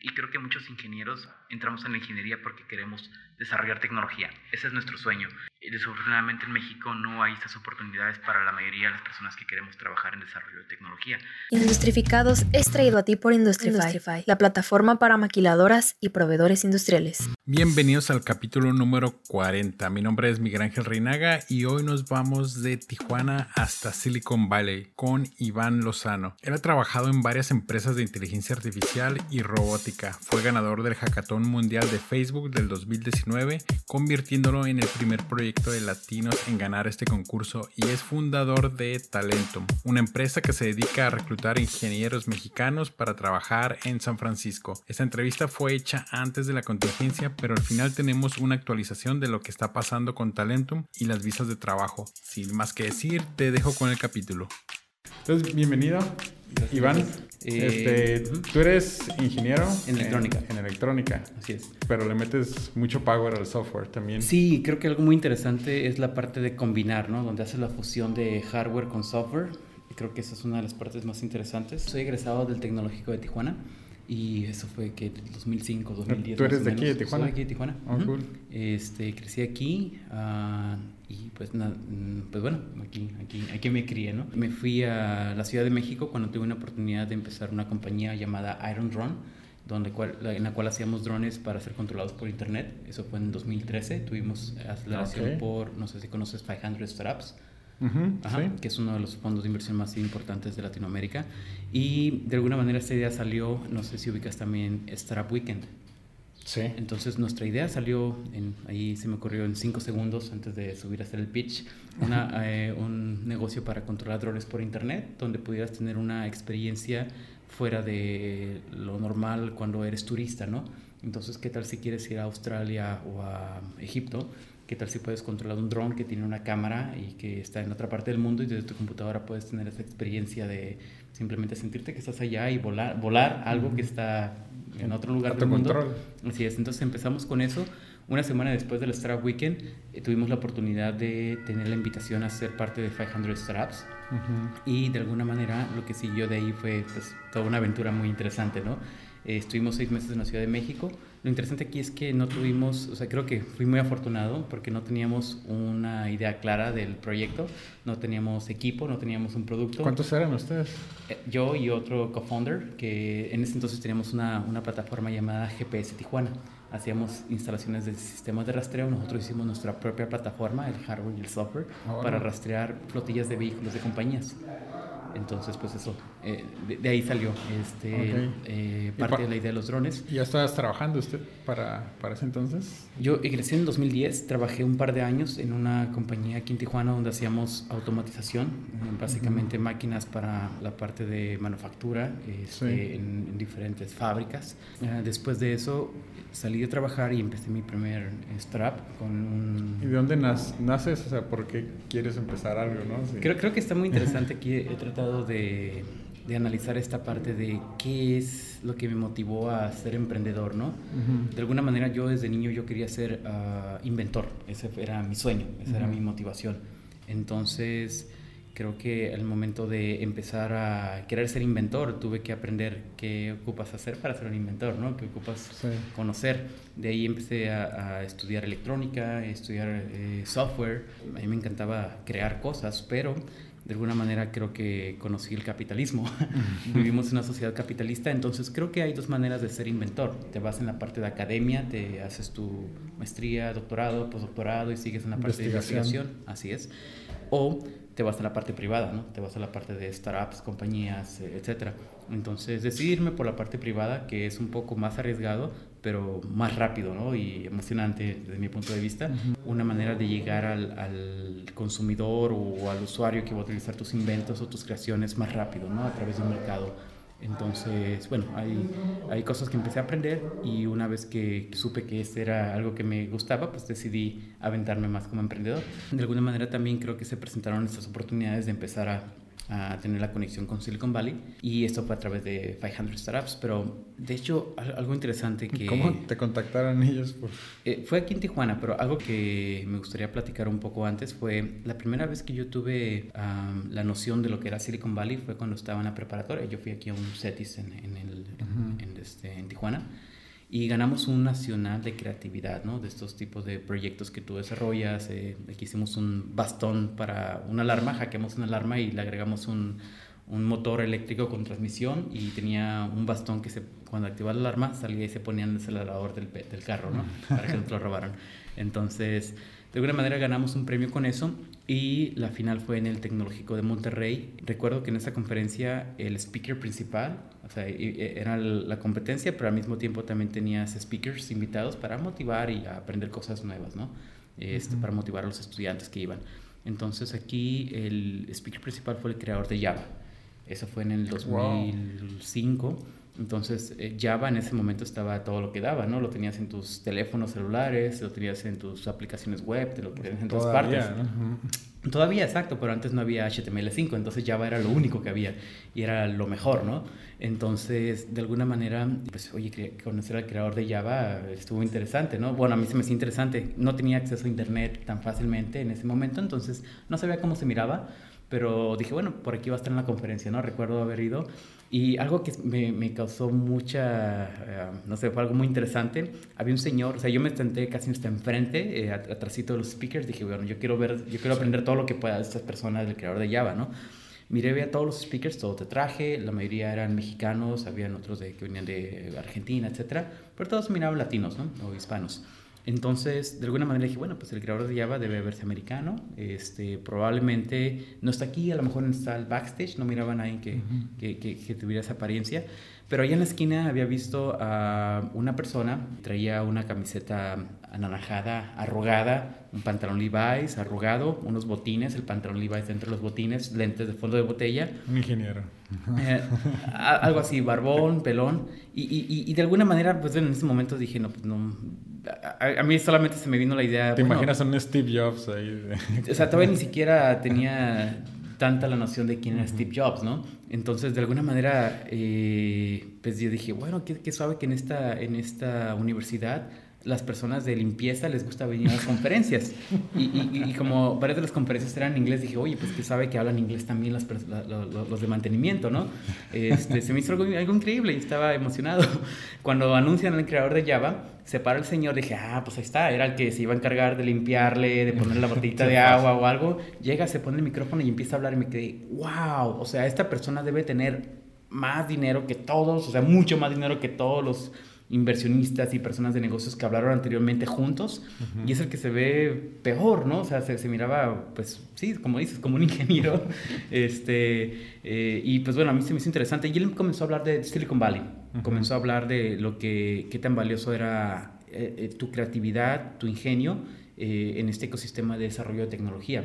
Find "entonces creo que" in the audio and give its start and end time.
217.06-219.14, 238.10-238.80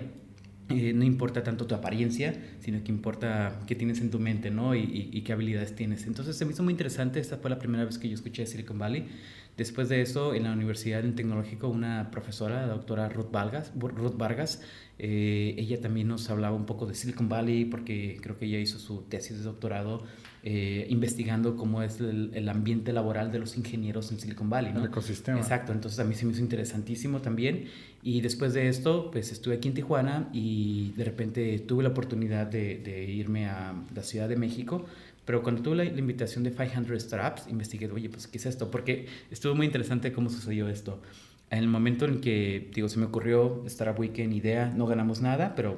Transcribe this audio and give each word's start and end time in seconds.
Eh, 0.70 0.94
no 0.94 1.04
importa 1.04 1.44
tanto 1.44 1.68
tu 1.68 1.76
apariencia, 1.76 2.34
sino 2.60 2.84
que 2.84 2.92
importa 2.92 3.60
qué 3.68 3.76
tienes 3.76 4.00
en 4.00 4.10
tu 4.10 4.20
mente, 4.20 4.50
¿no? 4.50 4.76
Y, 4.76 5.10
y, 5.12 5.22
qué 5.22 5.34
habilidades 5.34 5.76
tienes. 5.76 6.08
Entonces 6.08 6.38
se 6.38 6.46
me 6.46 6.54
hizo 6.54 6.64
muy 6.64 6.72
interesante, 6.72 7.20
esta 7.20 7.38
fue 7.38 7.50
la 7.50 7.60
primera 7.60 7.84
vez 7.84 7.98
que 7.98 8.08
yo 8.08 8.16
escuché 8.16 8.46
Silicon 8.46 8.80
Valley. 8.80 9.08
Después 9.58 9.88
de 9.88 10.02
eso, 10.02 10.34
en 10.34 10.44
la 10.44 10.54
Universidad 10.54 11.06
en 11.06 11.16
Tecnológico, 11.16 11.68
una 11.68 12.10
profesora, 12.10 12.66
la 12.66 12.74
doctora 12.74 13.08
Ruth 13.10 13.30
Vargas, 13.30 13.72
Ruth 13.78 14.18
Vargas 14.18 14.62
eh, 15.00 15.56
ella 15.58 15.82
también 15.82 16.08
nos 16.08 16.30
hablaba 16.30 16.56
un 16.56 16.66
poco 16.66 16.86
de 16.86 16.94
Silicon 16.94 17.28
Valley, 17.28 17.66
porque 17.66 18.18
creo 18.22 18.38
que 18.38 18.46
ella 18.46 18.60
hizo 18.60 18.80
su 18.80 19.02
tesis 19.04 19.38
de 19.38 19.44
doctorado 19.44 20.04
eh, 20.46 20.88
investigando 20.90 21.56
cómo 21.56 21.82
es 21.84 22.02
el, 22.02 22.50
ambiente 22.50 22.92
laboral 22.92 23.32
de 23.32 23.40
los 23.40 23.58
ingenieros 23.58 24.12
en 24.12 24.20
Silicon 24.20 24.50
Valley. 24.50 24.74
¿no? 24.74 24.82
El 24.82 24.88
ecosistema. 24.88 25.40
Exacto, 25.40 25.72
entonces 25.72 26.00
a 26.00 26.04
mí 26.04 26.16
se 26.16 26.26
me 26.26 26.34
hizo 26.34 26.42
interesantísimo 26.42 27.22
también. 27.22 27.66
Y 28.04 28.20
después 28.20 28.54
de 28.54 28.68
esto, 28.68 29.10
pues 29.10 29.32
estuve 29.32 29.56
aquí 29.56 29.70
en 29.70 29.74
Tijuana 29.74 30.30
y 30.34 30.92
de 30.98 31.06
repente 31.06 31.60
tuve 31.60 31.84
la 31.84 31.90
oportunidad 31.90 32.46
de, 32.46 33.10
irme 33.10 33.48
a 33.48 33.74
la 33.96 34.04
Ciudad 34.04 34.28
de 34.28 34.36
México. 34.36 34.86
Pero 35.26 35.42
cuando 35.42 35.62
tuve 35.62 35.78
la, 35.78 35.86
invitación 35.86 36.44
de 36.44 36.52
500 36.52 37.02
Startups, 37.02 37.48
investigué, 37.50 37.90
oye, 37.90 38.10
pues, 38.10 38.28
¿qué 38.28 38.38
es 38.38 38.46
esto? 38.46 38.70
Porque 38.70 39.08
estuvo 39.32 39.56
muy 39.56 39.66
interesante 39.66 40.12
cómo 40.12 40.30
sucedió 40.30 40.68
esto. 40.68 41.02
En 41.54 41.60
el 41.60 41.68
momento 41.68 42.06
en 42.06 42.20
que, 42.20 42.72
digo, 42.74 42.90
se 42.90 42.98
me 42.98 43.06
ocurrió 43.06 43.64
Startup 43.68 44.00
Weekend 44.00 44.34
idea, 44.34 44.74
no 44.76 44.88
ganamos 44.88 45.22
nada, 45.22 45.54
pero 45.56 45.78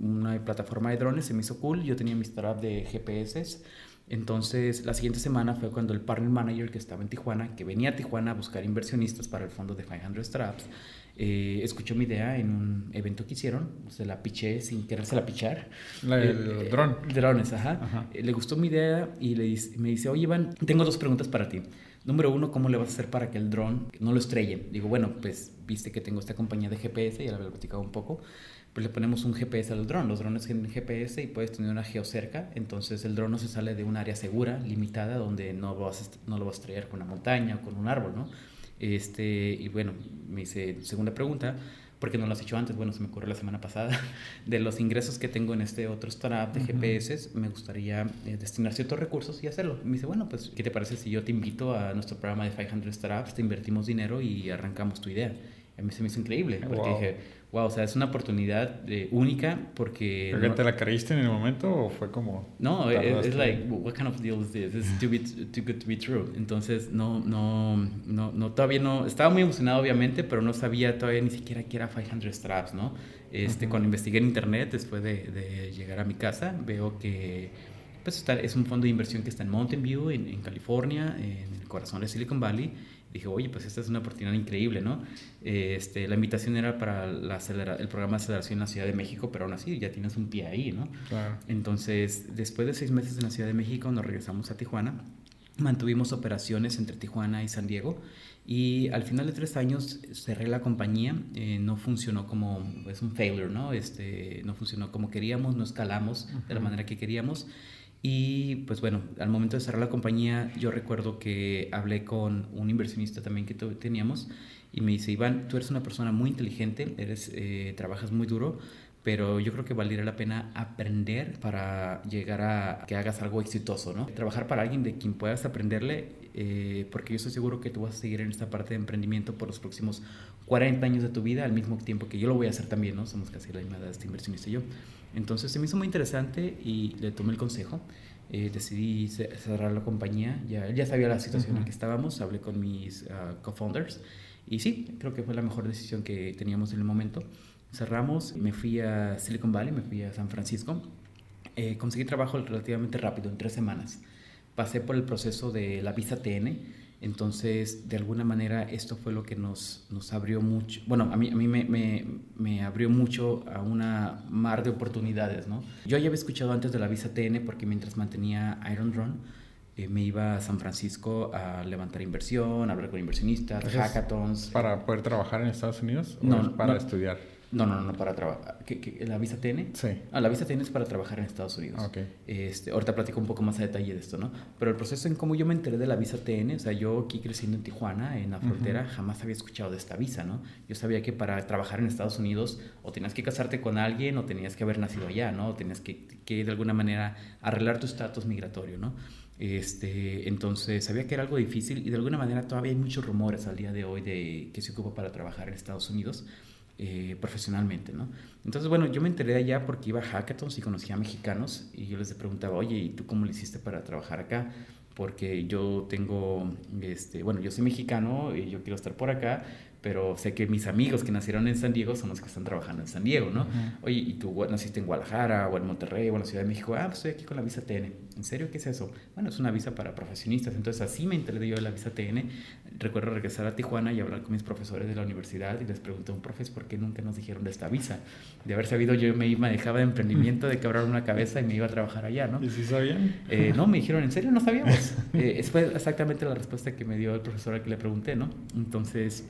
una 0.00 0.42
plataforma 0.42 0.90
de 0.90 0.96
drones 0.96 1.26
se 1.26 1.34
me 1.34 1.40
hizo 1.40 1.60
cool. 1.60 1.82
Yo 1.82 1.94
tenía 1.94 2.16
mi 2.16 2.22
startup 2.22 2.58
de 2.60 2.86
GPS 2.90 3.60
entonces, 4.10 4.84
la 4.84 4.92
siguiente 4.92 5.20
semana 5.20 5.54
fue 5.54 5.70
cuando 5.70 5.94
el 5.94 6.00
partner 6.00 6.30
manager 6.30 6.72
que 6.72 6.78
estaba 6.78 7.00
en 7.00 7.08
Tijuana, 7.08 7.54
que 7.54 7.62
venía 7.62 7.90
a 7.90 7.96
Tijuana 7.96 8.32
a 8.32 8.34
buscar 8.34 8.64
inversionistas 8.64 9.28
para 9.28 9.44
el 9.44 9.52
fondo 9.52 9.76
de 9.76 9.84
500 9.84 10.26
Straps, 10.26 10.64
eh, 11.16 11.60
escuchó 11.62 11.94
mi 11.94 12.06
idea 12.06 12.36
en 12.36 12.50
un 12.50 12.90
evento 12.92 13.24
que 13.24 13.34
hicieron, 13.34 13.70
se 13.88 14.04
la 14.04 14.20
piché 14.20 14.62
sin 14.62 14.88
quererse 14.88 15.14
la 15.14 15.24
pichar. 15.24 15.68
La, 16.02 16.20
el, 16.20 16.62
eh, 16.62 16.68
dron. 16.68 16.96
Drones, 17.14 17.52
ajá. 17.52 18.08
Eh, 18.12 18.24
le 18.24 18.32
gustó 18.32 18.56
mi 18.56 18.66
idea 18.66 19.14
y 19.20 19.36
le 19.36 19.56
me 19.78 19.90
dice, 19.90 20.08
oye 20.08 20.22
Iván, 20.22 20.54
tengo 20.66 20.84
dos 20.84 20.96
preguntas 20.96 21.28
para 21.28 21.48
ti. 21.48 21.62
Número 22.10 22.32
uno, 22.32 22.50
¿cómo 22.50 22.68
le 22.68 22.76
vas 22.76 22.88
a 22.88 22.92
hacer 22.92 23.08
para 23.08 23.30
que 23.30 23.38
el 23.38 23.50
dron 23.50 23.86
no 24.00 24.10
lo 24.10 24.18
estrelle? 24.18 24.66
Digo, 24.72 24.88
bueno, 24.88 25.12
pues 25.22 25.52
viste 25.64 25.92
que 25.92 26.00
tengo 26.00 26.18
esta 26.18 26.34
compañía 26.34 26.68
de 26.68 26.76
GPS, 26.76 27.24
ya 27.24 27.30
la 27.30 27.36
había 27.36 27.50
platicado 27.50 27.80
un 27.80 27.92
poco 27.92 28.20
pues 28.72 28.84
le 28.84 28.92
ponemos 28.92 29.24
un 29.24 29.34
GPS 29.34 29.72
al 29.72 29.86
dron. 29.86 30.08
Los 30.08 30.20
drones 30.20 30.46
tienen 30.46 30.70
GPS 30.70 31.22
y 31.22 31.26
puedes 31.26 31.52
tener 31.52 31.70
una 31.70 31.82
geocerca, 31.82 32.50
entonces 32.54 33.04
el 33.04 33.14
dron 33.14 33.30
no 33.30 33.38
se 33.38 33.48
sale 33.48 33.74
de 33.74 33.84
un 33.84 33.96
área 33.96 34.14
segura, 34.14 34.58
limitada, 34.60 35.18
donde 35.18 35.52
no, 35.52 35.74
vas 35.76 36.10
no 36.26 36.38
lo 36.38 36.44
vas 36.44 36.56
a 36.56 36.60
estrellar 36.60 36.88
con 36.88 37.00
una 37.00 37.08
montaña 37.08 37.56
o 37.56 37.64
con 37.64 37.76
un 37.76 37.88
árbol, 37.88 38.12
¿no? 38.14 38.28
Este, 38.78 39.50
y 39.52 39.68
bueno, 39.68 39.92
me 40.28 40.40
dice, 40.40 40.78
segunda 40.82 41.12
pregunta, 41.12 41.56
¿por 42.00 42.10
qué 42.10 42.18
no 42.18 42.26
lo 42.26 42.32
has 42.32 42.40
hecho 42.40 42.56
antes? 42.56 42.74
Bueno, 42.74 42.92
se 42.92 43.00
me 43.00 43.06
ocurrió 43.06 43.28
la 43.28 43.34
semana 43.36 43.60
pasada. 43.60 44.00
De 44.46 44.58
los 44.58 44.80
ingresos 44.80 45.18
que 45.18 45.28
tengo 45.28 45.54
en 45.54 45.60
este 45.60 45.86
otro 45.86 46.08
startup 46.08 46.52
de 46.52 46.64
GPS, 46.64 47.30
me 47.34 47.48
gustaría 47.48 48.06
eh, 48.26 48.36
destinar 48.40 48.72
ciertos 48.72 48.98
recursos 48.98 49.44
y 49.44 49.46
hacerlo. 49.46 49.78
me 49.84 49.92
dice, 49.92 50.06
bueno, 50.06 50.28
pues, 50.28 50.50
¿qué 50.56 50.62
te 50.62 50.70
parece 50.70 50.96
si 50.96 51.10
yo 51.10 51.22
te 51.22 51.30
invito 51.30 51.76
a 51.76 51.92
nuestro 51.92 52.16
programa 52.16 52.44
de 52.44 52.50
500 52.50 52.94
Startups, 52.94 53.34
te 53.34 53.42
invertimos 53.42 53.86
dinero 53.86 54.20
y 54.20 54.50
arrancamos 54.50 55.00
tu 55.00 55.10
idea? 55.10 55.32
A 55.78 55.82
mí 55.82 55.92
se 55.92 56.02
me 56.02 56.08
hizo 56.08 56.20
increíble, 56.20 56.60
porque 56.66 56.88
dije, 56.88 57.16
wow, 57.52 57.66
o 57.66 57.70
sea, 57.70 57.84
es 57.84 57.96
una 57.96 58.06
oportunidad 58.06 58.88
eh, 58.88 59.08
única 59.10 59.58
porque... 59.74 60.30
¿Pero 60.32 60.48
no, 60.48 60.54
te 60.54 60.64
la 60.64 60.76
creíste 60.76 61.14
en 61.14 61.20
el 61.20 61.28
momento 61.28 61.86
o 61.86 61.90
fue 61.90 62.10
como...? 62.10 62.54
No, 62.58 62.90
es, 62.90 63.26
es 63.26 63.34
like, 63.34 63.64
what 63.68 63.94
kind 63.94 64.06
of 64.06 64.20
deal 64.20 64.40
is 64.40 64.52
this? 64.52 64.74
It's 64.74 64.98
too, 64.98 65.08
too 65.50 65.62
good 65.66 65.80
to 65.80 65.86
be 65.86 65.96
true. 65.96 66.32
Entonces, 66.36 66.92
no, 66.92 67.18
no, 67.20 67.76
no, 68.06 68.32
no, 68.32 68.52
todavía 68.52 68.80
no... 68.80 69.06
Estaba 69.06 69.30
muy 69.30 69.42
emocionado, 69.42 69.80
obviamente, 69.80 70.22
pero 70.22 70.42
no 70.42 70.52
sabía 70.52 70.96
todavía 70.98 71.22
ni 71.22 71.30
siquiera 71.30 71.64
que 71.64 71.76
era 71.76 71.88
500 71.88 72.34
straps, 72.34 72.74
¿no? 72.74 72.94
Este, 73.32 73.68
Cuando 73.68 73.86
investigué 73.86 74.18
en 74.18 74.26
internet, 74.26 74.70
después 74.72 75.02
de, 75.02 75.24
de, 75.24 75.72
llegar 75.72 76.00
a 76.00 76.04
mi 76.04 76.14
casa, 76.14 76.54
veo 76.64 76.98
que 76.98 77.50
pues 78.02 78.16
está, 78.16 78.34
es 78.34 78.56
un 78.56 78.64
fondo 78.64 78.84
de 78.84 78.90
inversión 78.90 79.22
que 79.22 79.28
está 79.28 79.42
en 79.42 79.50
Mountain 79.50 79.82
View, 79.82 80.10
en, 80.10 80.26
en 80.26 80.40
California, 80.40 81.16
en 81.18 81.60
el 81.60 81.68
corazón 81.68 82.00
de 82.00 82.08
Silicon 82.08 82.40
Valley, 82.40 82.72
dije, 83.12 83.26
oye, 83.26 83.48
pues 83.48 83.64
esta 83.64 83.80
es 83.80 83.88
una 83.88 83.98
oportunidad 83.98 84.32
increíble, 84.32 84.80
¿no? 84.80 85.02
Este, 85.42 86.06
la 86.06 86.14
invitación 86.14 86.56
era 86.56 86.78
para 86.78 87.06
la 87.06 87.38
el 87.78 87.88
programa 87.88 88.16
de 88.18 88.22
aceleración 88.22 88.58
en 88.58 88.60
la 88.60 88.66
Ciudad 88.66 88.86
de 88.86 88.92
México, 88.92 89.30
pero 89.32 89.44
aún 89.44 89.54
así 89.54 89.78
ya 89.78 89.90
tienes 89.90 90.16
un 90.16 90.28
pie 90.28 90.46
ahí, 90.46 90.72
¿no? 90.72 90.88
Claro. 91.08 91.36
Entonces, 91.48 92.36
después 92.36 92.66
de 92.66 92.74
seis 92.74 92.90
meses 92.90 93.16
en 93.16 93.24
la 93.24 93.30
Ciudad 93.30 93.48
de 93.48 93.54
México, 93.54 93.90
nos 93.90 94.04
regresamos 94.04 94.50
a 94.50 94.56
Tijuana. 94.56 95.02
Mantuvimos 95.58 96.12
operaciones 96.12 96.78
entre 96.78 96.96
Tijuana 96.96 97.42
y 97.42 97.48
San 97.48 97.66
Diego 97.66 98.00
y 98.46 98.88
al 98.88 99.02
final 99.02 99.26
de 99.26 99.32
tres 99.32 99.56
años 99.56 100.00
cerré 100.12 100.48
la 100.48 100.60
compañía, 100.60 101.14
eh, 101.34 101.58
no 101.60 101.76
funcionó 101.76 102.26
como, 102.26 102.64
es 102.88 103.02
un 103.02 103.12
failure, 103.12 103.50
¿no? 103.50 103.72
Este, 103.72 104.42
no 104.44 104.54
funcionó 104.54 104.90
como 104.90 105.10
queríamos, 105.10 105.56
no 105.56 105.64
escalamos 105.64 106.28
de 106.48 106.54
la 106.54 106.60
manera 106.60 106.86
que 106.86 106.96
queríamos 106.96 107.46
y 108.02 108.56
pues 108.66 108.80
bueno, 108.80 109.02
al 109.18 109.28
momento 109.28 109.56
de 109.56 109.60
cerrar 109.60 109.80
la 109.80 109.90
compañía, 109.90 110.52
yo 110.58 110.70
recuerdo 110.70 111.18
que 111.18 111.68
hablé 111.72 112.04
con 112.04 112.48
un 112.54 112.70
inversionista 112.70 113.20
también 113.20 113.46
que 113.46 113.54
teníamos 113.54 114.28
y 114.72 114.80
me 114.80 114.92
dice, 114.92 115.12
Iván, 115.12 115.48
tú 115.48 115.56
eres 115.56 115.70
una 115.70 115.82
persona 115.82 116.12
muy 116.12 116.30
inteligente, 116.30 116.94
eres, 116.96 117.30
eh, 117.34 117.74
trabajas 117.76 118.10
muy 118.12 118.26
duro, 118.26 118.58
pero 119.02 119.40
yo 119.40 119.52
creo 119.52 119.64
que 119.64 119.74
valdría 119.74 120.04
la 120.04 120.16
pena 120.16 120.50
aprender 120.54 121.38
para 121.40 122.02
llegar 122.02 122.40
a 122.40 122.84
que 122.86 122.96
hagas 122.96 123.20
algo 123.22 123.40
exitoso, 123.40 123.92
¿no? 123.92 124.06
Trabajar 124.06 124.46
para 124.46 124.62
alguien 124.62 124.82
de 124.82 124.96
quien 124.96 125.14
puedas 125.14 125.44
aprenderle, 125.44 126.08
eh, 126.34 126.86
porque 126.92 127.14
yo 127.14 127.16
estoy 127.16 127.32
seguro 127.32 127.60
que 127.60 127.70
tú 127.70 127.82
vas 127.82 127.94
a 127.94 127.98
seguir 127.98 128.20
en 128.20 128.30
esta 128.30 128.48
parte 128.50 128.70
de 128.70 128.76
emprendimiento 128.76 129.34
por 129.34 129.48
los 129.48 129.58
próximos 129.58 130.02
40 130.46 130.84
años 130.86 131.02
de 131.02 131.08
tu 131.08 131.22
vida, 131.22 131.44
al 131.44 131.52
mismo 131.52 131.76
tiempo 131.78 132.08
que 132.08 132.18
yo 132.18 132.28
lo 132.28 132.34
voy 132.34 132.46
a 132.46 132.50
hacer 132.50 132.66
también, 132.66 132.96
¿no? 132.96 133.06
Somos 133.06 133.30
casi 133.30 133.52
la 133.52 133.60
misma 133.60 133.78
edad, 133.78 133.90
este 133.90 134.06
inversionista 134.06 134.48
y 134.48 134.52
yo. 134.52 134.60
Entonces 135.14 135.50
se 135.50 135.58
me 135.58 135.66
hizo 135.66 135.76
muy 135.76 135.86
interesante 135.86 136.58
y 136.64 136.94
le 137.00 137.10
tomé 137.12 137.32
el 137.32 137.38
consejo. 137.38 137.80
Eh, 138.32 138.48
decidí 138.52 139.08
cerrar 139.08 139.72
la 139.72 139.82
compañía, 139.82 140.40
ya, 140.48 140.70
ya 140.70 140.86
sabía 140.86 141.08
la 141.08 141.18
situación 141.18 141.56
en 141.56 141.60
la 141.60 141.64
que 141.64 141.72
estábamos, 141.72 142.20
hablé 142.20 142.38
con 142.38 142.60
mis 142.60 143.02
uh, 143.02 143.42
co-founders 143.42 144.00
y 144.46 144.60
sí, 144.60 144.96
creo 144.98 145.14
que 145.14 145.22
fue 145.24 145.34
la 145.34 145.42
mejor 145.42 145.66
decisión 145.66 146.02
que 146.02 146.34
teníamos 146.38 146.72
en 146.72 146.78
el 146.78 146.84
momento. 146.84 147.22
Cerramos, 147.72 148.36
me 148.36 148.52
fui 148.52 148.80
a 148.80 149.18
Silicon 149.18 149.52
Valley, 149.52 149.72
me 149.72 149.82
fui 149.82 150.02
a 150.02 150.12
San 150.12 150.28
Francisco, 150.28 150.82
eh, 151.56 151.76
conseguí 151.76 152.04
trabajo 152.04 152.38
relativamente 152.38 152.98
rápido, 152.98 153.30
en 153.30 153.38
tres 153.38 153.52
semanas. 153.52 154.00
Pasé 154.54 154.80
por 154.80 154.96
el 154.96 155.04
proceso 155.04 155.50
de 155.50 155.82
la 155.82 155.92
visa 155.92 156.22
TN, 156.22 156.58
entonces, 157.00 157.88
de 157.88 157.96
alguna 157.96 158.24
manera, 158.24 158.62
esto 158.62 158.94
fue 158.94 159.12
lo 159.12 159.22
que 159.22 159.34
nos, 159.34 159.86
nos 159.90 160.12
abrió 160.12 160.42
mucho, 160.42 160.82
bueno, 160.86 161.08
a 161.10 161.16
mí, 161.16 161.30
a 161.30 161.34
mí 161.34 161.48
me, 161.48 161.64
me, 161.64 162.04
me, 162.36 162.62
abrió 162.62 162.90
mucho 162.90 163.42
a 163.50 163.62
una 163.62 164.22
mar 164.28 164.62
de 164.62 164.70
oportunidades, 164.70 165.48
¿no? 165.48 165.62
Yo 165.86 165.96
ya 165.96 166.06
había 166.06 166.14
escuchado 166.14 166.52
antes 166.52 166.72
de 166.72 166.78
la 166.78 166.88
visa 166.88 167.14
TN 167.14 167.42
porque 167.46 167.64
mientras 167.64 167.96
mantenía 167.96 168.60
Iron 168.70 168.92
Run, 168.92 169.20
eh, 169.78 169.88
me 169.88 170.02
iba 170.02 170.36
a 170.36 170.40
San 170.42 170.58
Francisco 170.58 171.30
a 171.32 171.64
levantar 171.64 172.02
inversión, 172.02 172.68
a 172.68 172.74
hablar 172.74 172.90
con 172.90 173.00
inversionistas, 173.00 173.64
hackathons. 173.64 174.48
¿Para 174.48 174.84
poder 174.84 175.00
trabajar 175.00 175.40
en 175.40 175.48
Estados 175.48 175.80
Unidos? 175.80 176.18
no, 176.20 176.54
para 176.54 176.76
estudiar. 176.76 177.18
No, 177.52 177.66
no, 177.66 177.80
no, 177.80 177.92
para 177.94 178.14
trabajar. 178.14 178.58
¿La 179.00 179.18
visa 179.18 179.36
TN? 179.40 179.70
Sí. 179.74 179.88
Ah, 180.12 180.20
la 180.20 180.28
visa 180.28 180.46
TN 180.46 180.60
es 180.60 180.70
para 180.70 180.84
trabajar 180.84 181.18
en 181.18 181.24
Estados 181.24 181.58
Unidos. 181.58 181.80
Ok. 181.84 181.98
Este, 182.26 182.70
ahorita 182.70 182.94
platico 182.94 183.18
un 183.18 183.26
poco 183.26 183.42
más 183.42 183.58
a 183.58 183.62
detalle 183.62 183.92
de 183.92 183.98
esto, 183.98 184.18
¿no? 184.18 184.30
Pero 184.58 184.70
el 184.70 184.76
proceso 184.76 185.08
en 185.08 185.16
cómo 185.16 185.34
yo 185.34 185.46
me 185.46 185.54
enteré 185.54 185.76
de 185.76 185.86
la 185.86 185.96
visa 185.96 186.18
TN, 186.18 186.54
o 186.54 186.58
sea, 186.58 186.72
yo 186.72 187.00
aquí 187.00 187.18
creciendo 187.18 187.56
en 187.56 187.64
Tijuana, 187.64 188.18
en 188.18 188.30
la 188.30 188.38
frontera, 188.38 188.84
jamás 188.86 189.22
había 189.22 189.32
escuchado 189.32 189.70
de 189.70 189.78
esta 189.78 189.96
visa, 189.96 190.22
¿no? 190.22 190.42
Yo 190.68 190.76
sabía 190.76 191.02
que 191.02 191.12
para 191.12 191.44
trabajar 191.46 191.80
en 191.80 191.86
Estados 191.86 192.18
Unidos 192.18 192.60
o 192.82 192.92
tenías 192.92 193.14
que 193.14 193.22
casarte 193.24 193.60
con 193.60 193.78
alguien 193.78 194.16
o 194.18 194.24
tenías 194.24 194.54
que 194.54 194.62
haber 194.62 194.78
nacido 194.78 195.08
allá, 195.08 195.32
¿no? 195.32 195.48
O 195.48 195.54
tenías 195.54 195.80
que, 195.80 196.06
que 196.24 196.44
de 196.44 196.50
alguna 196.52 196.72
manera 196.72 197.16
arreglar 197.40 197.80
tu 197.80 197.86
estatus 197.86 198.26
migratorio, 198.26 198.78
¿no? 198.78 198.94
Este, 199.40 200.28
entonces 200.28 200.84
sabía 200.84 201.06
que 201.06 201.14
era 201.14 201.22
algo 201.22 201.38
difícil 201.38 201.86
y 201.86 201.88
de 201.88 201.96
alguna 201.96 202.18
manera 202.18 202.46
todavía 202.46 202.72
hay 202.72 202.76
muchos 202.76 203.06
rumores 203.06 203.46
al 203.46 203.56
día 203.56 203.72
de 203.72 203.84
hoy 203.84 204.02
de 204.02 204.50
que 204.52 204.60
se 204.60 204.72
ocupa 204.72 204.94
para 204.94 205.12
trabajar 205.12 205.48
en 205.48 205.54
Estados 205.54 205.88
Unidos. 205.88 206.26
Eh, 206.82 207.14
profesionalmente, 207.20 207.92
¿no? 207.92 208.08
Entonces, 208.42 208.66
bueno, 208.70 208.86
yo 208.86 209.02
me 209.02 209.08
enteré 209.10 209.34
de 209.34 209.38
allá 209.40 209.66
porque 209.66 209.90
iba 209.90 210.00
a 210.00 210.02
hackathons 210.02 210.56
y 210.56 210.62
conocía 210.62 210.94
a 210.94 210.98
mexicanos 210.98 211.68
y 211.74 211.84
yo 211.88 211.98
les 211.98 212.14
preguntaba, 212.14 212.56
oye, 212.56 212.74
¿y 212.74 212.88
tú 212.88 213.04
cómo 213.04 213.26
le 213.26 213.32
hiciste 213.32 213.58
para 213.58 213.84
trabajar 213.84 214.18
acá? 214.18 214.50
Porque 214.94 215.44
yo 215.44 215.86
tengo, 215.90 216.56
este, 216.80 217.22
bueno, 217.22 217.38
yo 217.40 217.50
soy 217.50 217.64
mexicano 217.64 218.34
y 218.34 218.48
yo 218.48 218.62
quiero 218.62 218.76
estar 218.76 218.94
por 218.94 219.10
acá, 219.10 219.44
pero 219.82 220.16
sé 220.16 220.32
que 220.32 220.46
mis 220.46 220.66
amigos 220.66 221.04
que 221.04 221.12
nacieron 221.12 221.48
en 221.48 221.58
San 221.58 221.74
Diego 221.74 221.96
son 221.96 222.08
los 222.08 222.22
que 222.22 222.28
están 222.28 222.44
trabajando 222.44 222.80
en 222.80 222.88
San 222.88 223.04
Diego, 223.04 223.28
¿no? 223.30 223.46
Oye, 223.82 223.98
¿y 223.98 224.14
tú 224.14 224.46
naciste 224.48 224.80
en 224.80 224.86
Guadalajara 224.86 225.48
o 225.48 225.58
en 225.58 225.66
Monterrey 225.66 226.08
o 226.08 226.14
en 226.14 226.20
la 226.20 226.24
Ciudad 226.24 226.44
de 226.44 226.48
México? 226.48 226.74
Ah, 226.76 226.86
pues 226.86 227.00
estoy 227.00 227.10
aquí 227.10 227.24
con 227.24 227.36
la 227.36 227.42
visa 227.42 227.60
TN. 227.60 227.92
¿En 228.20 228.24
serio 228.24 228.50
qué 228.50 228.58
es 228.58 228.66
eso? 228.66 228.92
Bueno, 229.14 229.30
es 229.30 229.38
una 229.38 229.50
visa 229.50 229.74
para 229.74 229.94
profesionistas. 229.94 230.54
Entonces 230.54 230.82
así 230.82 231.06
me 231.06 231.14
enteré 231.14 231.48
yo 231.48 231.56
de 231.56 231.62
la 231.62 231.70
visa 231.70 231.88
TN. 231.88 232.28
Recuerdo 232.78 233.12
regresar 233.12 233.46
a 233.46 233.56
Tijuana 233.56 233.94
y 233.94 234.00
hablar 234.00 234.20
con 234.20 234.32
mis 234.32 234.42
profesores 234.42 234.86
de 234.88 234.94
la 234.94 235.00
universidad 235.00 235.58
y 235.58 235.64
les 235.64 235.80
pregunté 235.80 236.12
a 236.12 236.16
un 236.16 236.20
profesor 236.20 236.52
por 236.52 236.66
qué 236.66 236.76
nunca 236.76 237.00
nos 237.00 237.16
dijeron 237.16 237.44
de 237.44 237.50
esta 237.50 237.70
visa. 237.70 238.00
De 238.44 238.52
haber 238.52 238.66
sabido 238.66 238.92
yo 238.92 239.14
me 239.14 239.34
manejaba 239.36 239.78
de 239.78 239.84
emprendimiento, 239.84 240.48
de 240.48 240.58
quebrar 240.58 240.84
una 240.84 241.02
cabeza 241.02 241.40
y 241.40 241.44
me 241.44 241.54
iba 241.54 241.64
a 241.64 241.70
trabajar 241.70 242.04
allá, 242.04 242.26
¿no? 242.26 242.44
¿Y 242.44 242.50
si 242.50 242.62
sabían? 242.62 243.16
Eh, 243.30 243.54
no, 243.56 243.66
me 243.66 243.78
dijeron, 243.78 244.02
¿en 244.02 244.12
serio 244.12 244.30
no 244.30 244.40
sabíamos? 244.40 244.92
eh, 245.14 245.42
fue 245.50 245.72
exactamente 245.74 246.26
la 246.26 246.34
respuesta 246.34 246.76
que 246.76 246.84
me 246.84 246.98
dio 246.98 247.14
el 247.14 247.22
profesor 247.22 247.54
al 247.54 247.62
que 247.62 247.70
le 247.70 247.78
pregunté, 247.78 248.16
¿no? 248.16 248.28
Entonces 248.54 249.24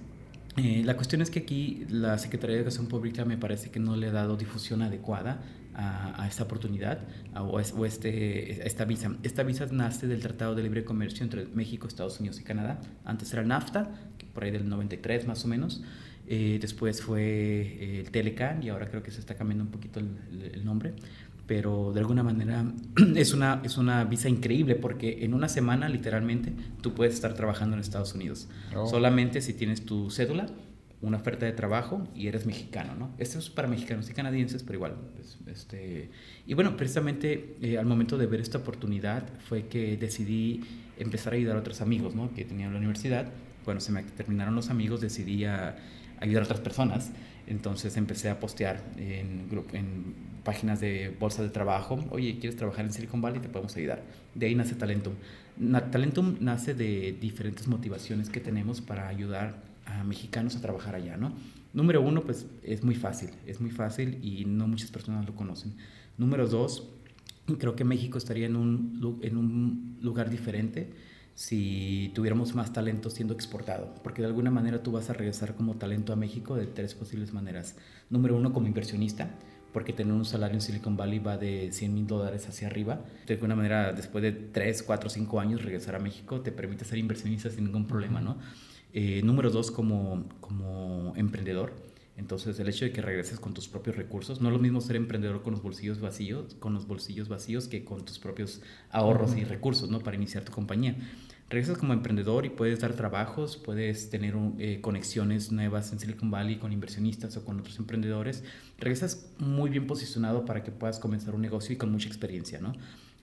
eh, 0.56 0.82
la 0.84 0.96
cuestión 0.96 1.22
es 1.22 1.30
que 1.30 1.38
aquí 1.38 1.86
la 1.88 2.18
Secretaría 2.18 2.56
de 2.56 2.62
Educación 2.62 2.88
Pública 2.88 3.24
me 3.24 3.36
parece 3.36 3.70
que 3.70 3.78
no 3.78 3.94
le 3.94 4.08
ha 4.08 4.12
dado 4.12 4.36
difusión 4.36 4.82
adecuada 4.82 5.40
a, 5.74 6.26
esta 6.28 6.44
oportunidad 6.44 7.00
o, 7.34 7.60
este, 7.60 8.66
esta 8.66 8.84
visa. 8.84 9.16
Esta 9.22 9.42
visa 9.42 9.66
nace 9.70 10.06
del 10.06 10.20
Tratado 10.20 10.54
de 10.54 10.62
Libre 10.62 10.84
Comercio 10.84 11.24
entre 11.24 11.46
México, 11.46 11.86
Estados 11.86 12.20
Unidos 12.20 12.40
y 12.40 12.44
Canadá. 12.44 12.80
Antes 13.04 13.32
era 13.32 13.42
NAFTA, 13.42 13.90
por 14.34 14.44
ahí 14.44 14.50
del 14.50 14.68
93 14.68 15.26
más 15.26 15.44
o 15.44 15.48
menos. 15.48 15.82
Eh, 16.26 16.58
después 16.60 17.02
fue 17.02 17.22
eh, 17.22 18.00
el 18.00 18.10
Telecan 18.10 18.62
y 18.62 18.68
ahora 18.68 18.88
creo 18.88 19.02
que 19.02 19.10
se 19.10 19.20
está 19.20 19.34
cambiando 19.34 19.64
un 19.64 19.70
poquito 19.70 19.98
el 20.00 20.64
nombre 20.64 20.94
pero 21.50 21.90
de 21.92 21.98
alguna 21.98 22.22
manera 22.22 22.64
es 23.16 23.32
una, 23.34 23.60
es 23.64 23.76
una 23.76 24.04
visa 24.04 24.28
increíble 24.28 24.76
porque 24.76 25.24
en 25.24 25.34
una 25.34 25.48
semana 25.48 25.88
literalmente 25.88 26.52
tú 26.80 26.94
puedes 26.94 27.12
estar 27.12 27.34
trabajando 27.34 27.74
en 27.74 27.80
Estados 27.80 28.14
Unidos. 28.14 28.46
Oh. 28.72 28.86
Solamente 28.86 29.40
si 29.40 29.52
tienes 29.52 29.84
tu 29.84 30.12
cédula, 30.12 30.46
una 31.02 31.16
oferta 31.16 31.46
de 31.46 31.52
trabajo 31.52 32.06
y 32.14 32.26
eres 32.26 32.44
mexicano, 32.44 32.94
¿no? 32.94 33.10
Esto 33.18 33.38
es 33.38 33.48
para 33.48 33.68
mexicanos 33.68 34.10
y 34.10 34.12
canadienses, 34.12 34.62
pero 34.62 34.76
igual. 34.76 34.96
Pues, 35.14 35.38
este, 35.46 36.10
y 36.46 36.54
bueno, 36.54 36.76
precisamente 36.76 37.56
eh, 37.62 37.78
al 37.78 37.86
momento 37.86 38.18
de 38.18 38.26
ver 38.26 38.40
esta 38.40 38.58
oportunidad 38.58 39.24
fue 39.48 39.66
que 39.66 39.96
decidí 39.96 40.62
empezar 40.98 41.32
a 41.32 41.36
ayudar 41.36 41.56
a 41.56 41.60
otros 41.60 41.80
amigos, 41.80 42.14
¿no? 42.14 42.32
Que 42.34 42.44
tenían 42.44 42.72
la 42.72 42.78
universidad. 42.78 43.30
Bueno, 43.64 43.80
se 43.80 43.92
me 43.92 44.02
terminaron 44.02 44.54
los 44.54 44.68
amigos, 44.68 45.00
decidí 45.00 45.44
a 45.44 45.76
ayudar 46.20 46.42
a 46.42 46.44
otras 46.44 46.60
personas. 46.60 47.12
Entonces 47.46 47.96
empecé 47.96 48.28
a 48.28 48.38
postear 48.38 48.82
en, 48.96 49.48
en 49.72 50.14
páginas 50.44 50.80
de 50.80 51.16
bolsa 51.18 51.42
de 51.42 51.48
trabajo. 51.48 52.04
Oye, 52.10 52.38
¿quieres 52.38 52.56
trabajar 52.56 52.84
en 52.84 52.92
Silicon 52.92 53.22
Valley? 53.22 53.40
Te 53.40 53.48
podemos 53.48 53.74
ayudar. 53.76 54.02
De 54.34 54.46
ahí 54.46 54.54
nace 54.54 54.74
Talentum. 54.74 55.14
Talentum 55.90 56.36
nace 56.40 56.74
de 56.74 57.16
diferentes 57.18 57.66
motivaciones 57.66 58.28
que 58.28 58.40
tenemos 58.40 58.80
para 58.80 59.08
ayudar 59.08 59.69
mexicanos 60.04 60.56
a 60.56 60.60
trabajar 60.60 60.94
allá, 60.94 61.16
¿no? 61.16 61.32
Número 61.72 62.00
uno, 62.00 62.22
pues 62.22 62.46
es 62.62 62.82
muy 62.82 62.94
fácil, 62.94 63.30
es 63.46 63.60
muy 63.60 63.70
fácil 63.70 64.18
y 64.22 64.44
no 64.44 64.66
muchas 64.66 64.90
personas 64.90 65.26
lo 65.26 65.34
conocen. 65.34 65.74
Número 66.18 66.48
dos, 66.48 66.88
creo 67.58 67.76
que 67.76 67.84
México 67.84 68.18
estaría 68.18 68.46
en 68.46 68.56
un, 68.56 69.20
en 69.22 69.36
un 69.36 69.98
lugar 70.00 70.30
diferente 70.30 70.92
si 71.34 72.10
tuviéramos 72.14 72.54
más 72.54 72.72
talento 72.72 73.08
siendo 73.08 73.32
exportado, 73.32 73.94
porque 74.02 74.20
de 74.20 74.28
alguna 74.28 74.50
manera 74.50 74.82
tú 74.82 74.92
vas 74.92 75.08
a 75.10 75.14
regresar 75.14 75.54
como 75.54 75.76
talento 75.76 76.12
a 76.12 76.16
México 76.16 76.56
de 76.56 76.66
tres 76.66 76.94
posibles 76.94 77.32
maneras. 77.32 77.76
Número 78.10 78.36
uno, 78.36 78.52
como 78.52 78.66
inversionista, 78.66 79.30
porque 79.72 79.92
tener 79.92 80.12
un 80.12 80.24
salario 80.24 80.56
en 80.56 80.60
Silicon 80.60 80.96
Valley 80.96 81.18
va 81.18 81.38
de 81.38 81.72
100 81.72 81.94
mil 81.94 82.06
dólares 82.06 82.48
hacia 82.48 82.66
arriba. 82.66 83.04
De 83.26 83.34
alguna 83.34 83.54
manera, 83.54 83.92
después 83.92 84.22
de 84.22 84.32
3, 84.32 84.82
4, 84.82 85.08
5 85.08 85.40
años, 85.40 85.62
regresar 85.62 85.94
a 85.94 85.98
México 85.98 86.40
te 86.40 86.52
permite 86.52 86.84
ser 86.84 86.98
inversionista 86.98 87.48
sin 87.50 87.64
ningún 87.64 87.86
problema, 87.86 88.20
¿no? 88.20 88.36
Eh, 88.92 89.22
número 89.22 89.50
dos, 89.50 89.70
como, 89.70 90.24
como 90.40 91.14
emprendedor 91.16 91.72
entonces, 92.20 92.60
el 92.60 92.68
hecho 92.68 92.84
de 92.84 92.92
que 92.92 93.00
regreses 93.00 93.40
con 93.40 93.54
tus 93.54 93.66
propios 93.66 93.96
recursos, 93.96 94.42
no 94.42 94.50
es 94.50 94.52
lo 94.52 94.60
mismo 94.60 94.82
ser 94.82 94.96
emprendedor 94.96 95.42
con 95.42 95.54
los 95.54 95.62
bolsillos 95.62 96.00
vacíos, 96.00 96.54
con 96.60 96.74
los 96.74 96.86
bolsillos 96.86 97.30
vacíos 97.30 97.66
que 97.66 97.82
con 97.82 98.04
tus 98.04 98.18
propios 98.18 98.60
ahorros 98.90 99.36
y 99.36 99.44
recursos, 99.44 99.88
¿no? 99.88 100.00
Para 100.00 100.16
iniciar 100.16 100.44
tu 100.44 100.52
compañía. 100.52 100.96
regresas 101.48 101.78
como 101.78 101.94
emprendedor 101.94 102.44
y 102.44 102.50
puedes 102.50 102.78
dar 102.80 102.92
trabajos, 102.92 103.56
puedes 103.56 104.10
tener 104.10 104.34
eh, 104.58 104.80
conexiones 104.82 105.50
nuevas 105.50 105.92
en 105.92 105.98
Silicon 105.98 106.30
Valley 106.30 106.58
con 106.58 106.72
inversionistas 106.72 107.36
o 107.38 107.44
con 107.44 107.58
otros 107.58 107.78
emprendedores. 107.78 108.44
Regresas 108.78 109.32
muy 109.38 109.70
bien 109.70 109.86
posicionado 109.86 110.44
para 110.44 110.62
que 110.62 110.70
puedas 110.70 111.00
comenzar 111.00 111.34
un 111.34 111.40
negocio 111.40 111.74
y 111.74 111.78
con 111.78 111.90
mucha 111.90 112.06
experiencia, 112.06 112.60
¿no? 112.60 112.74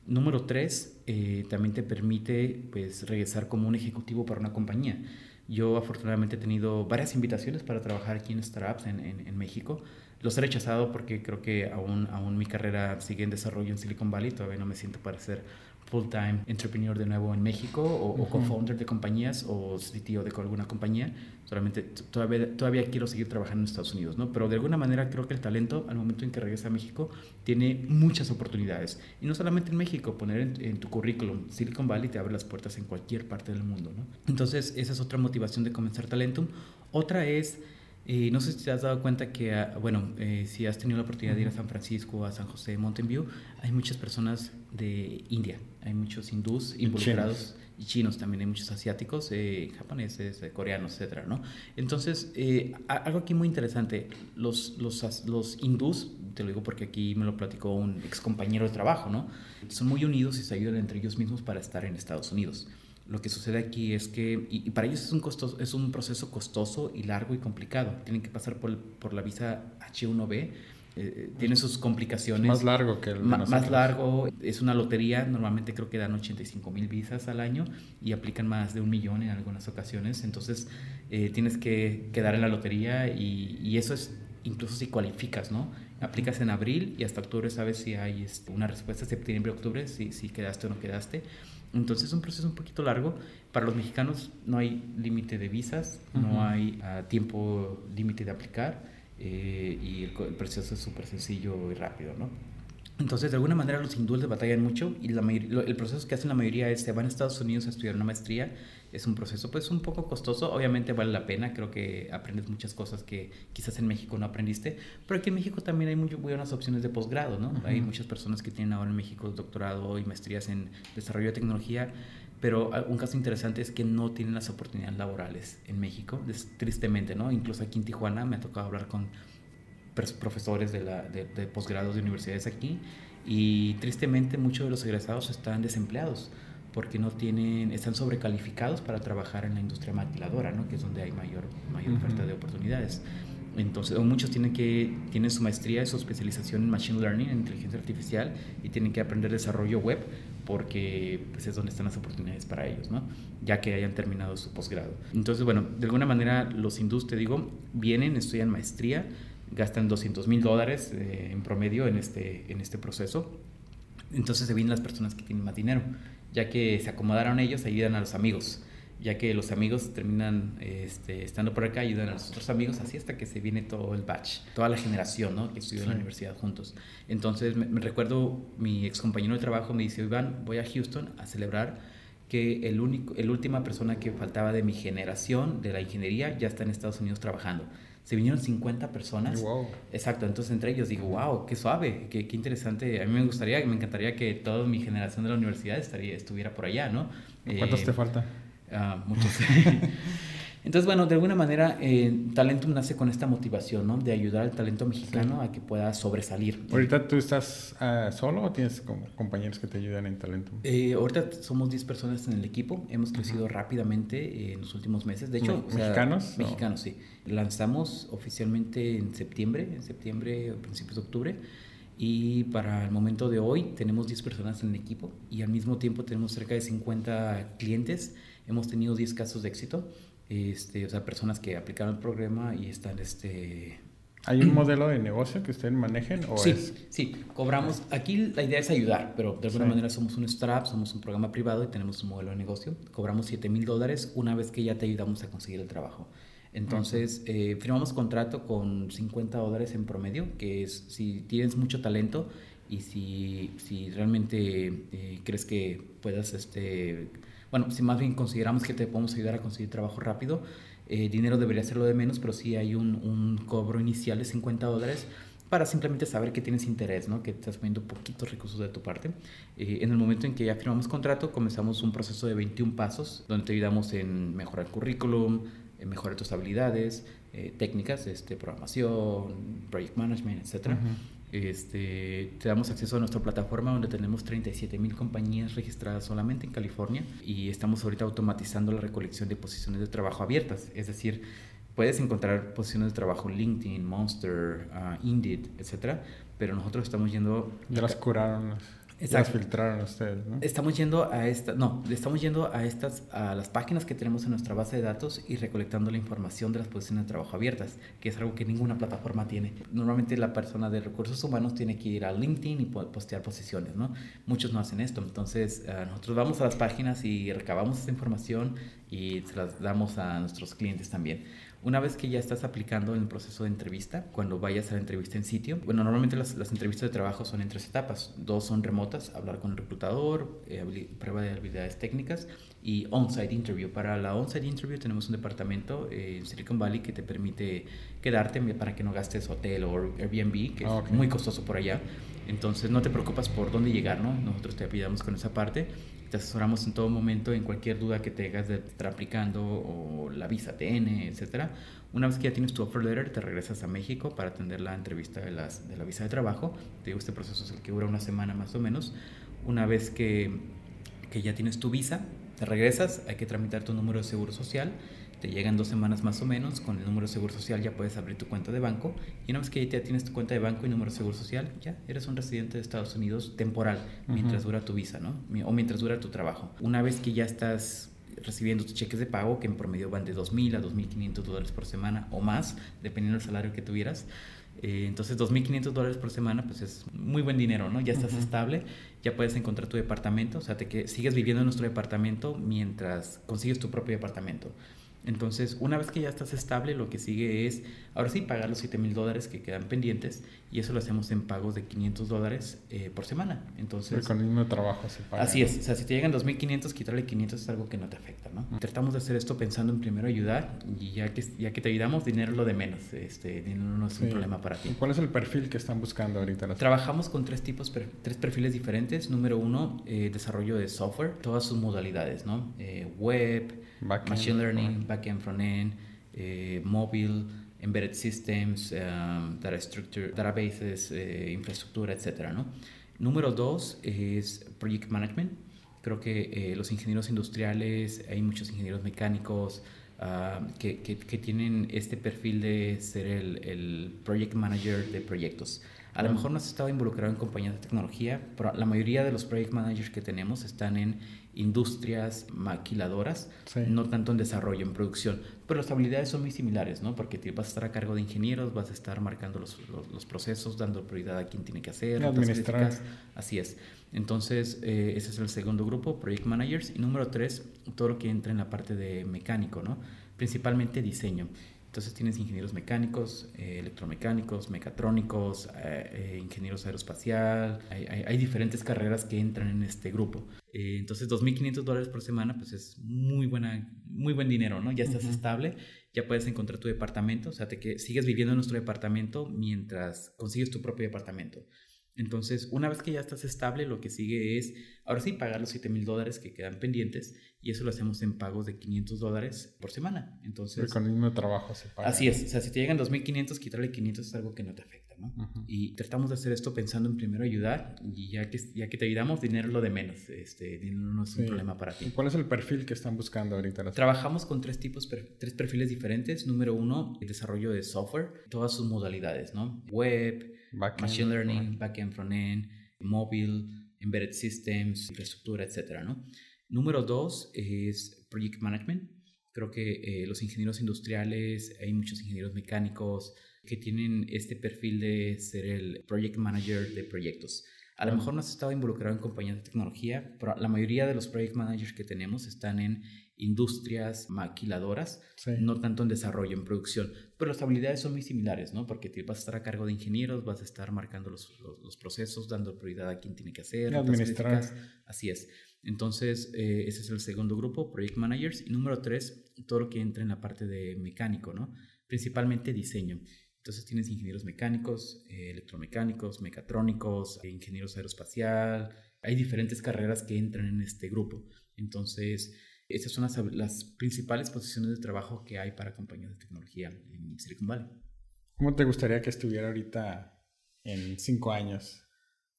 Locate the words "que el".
25.27-25.39, 73.00-73.20, 182.28-182.82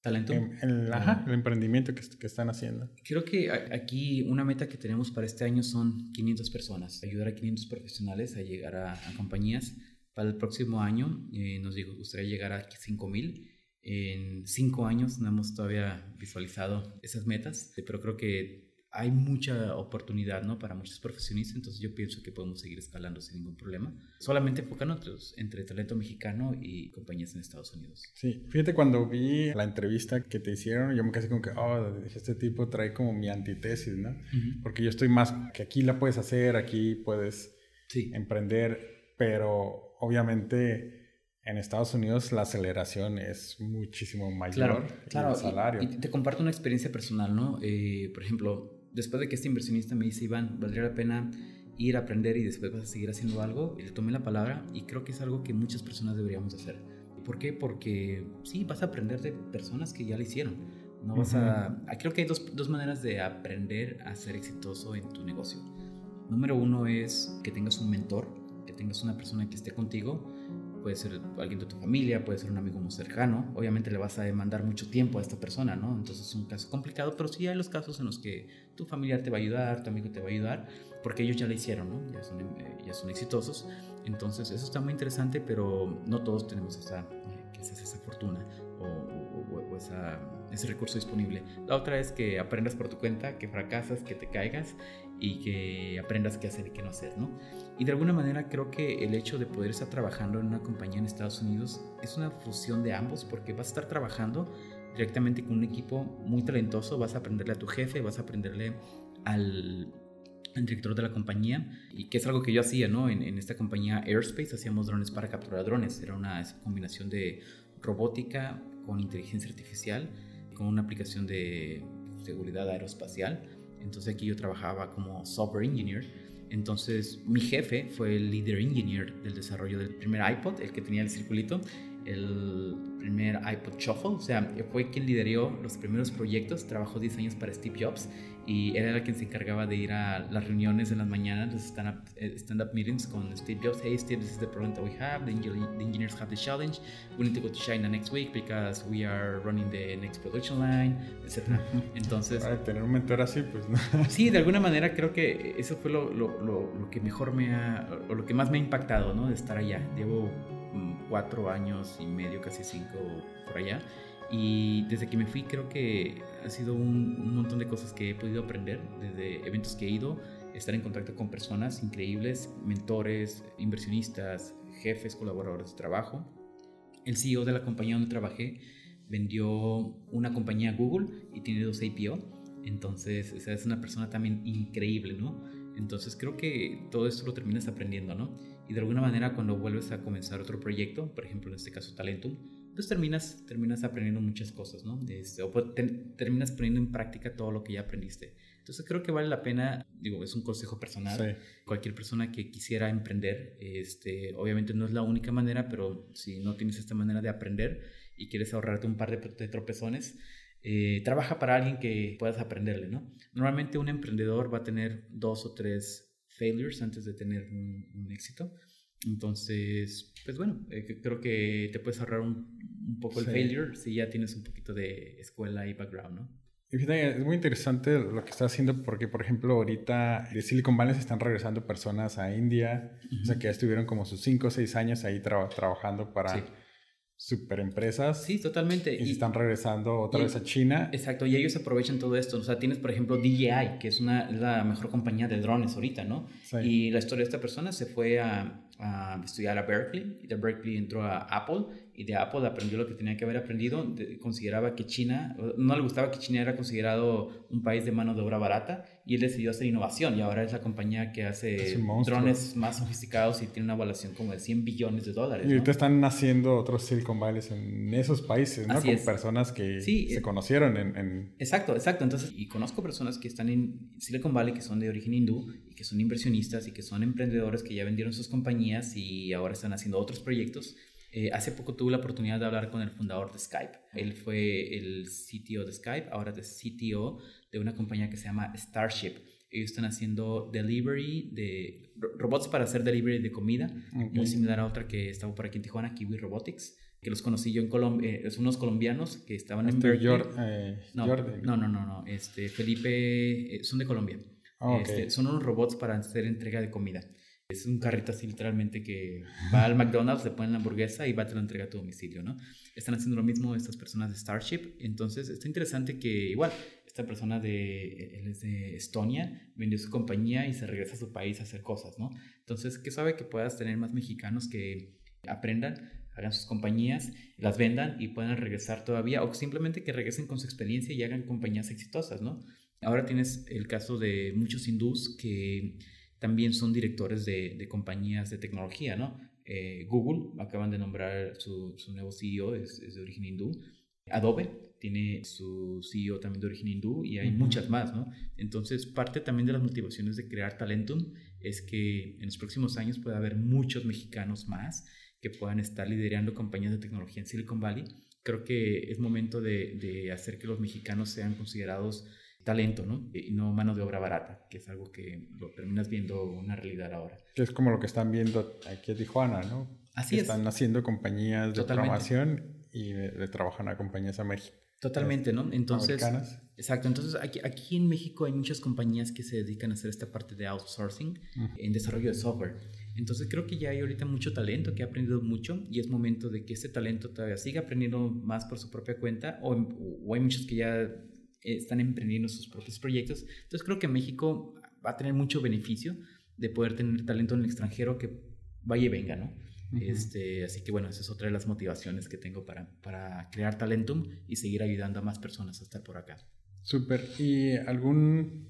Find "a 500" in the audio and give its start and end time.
7.29-7.67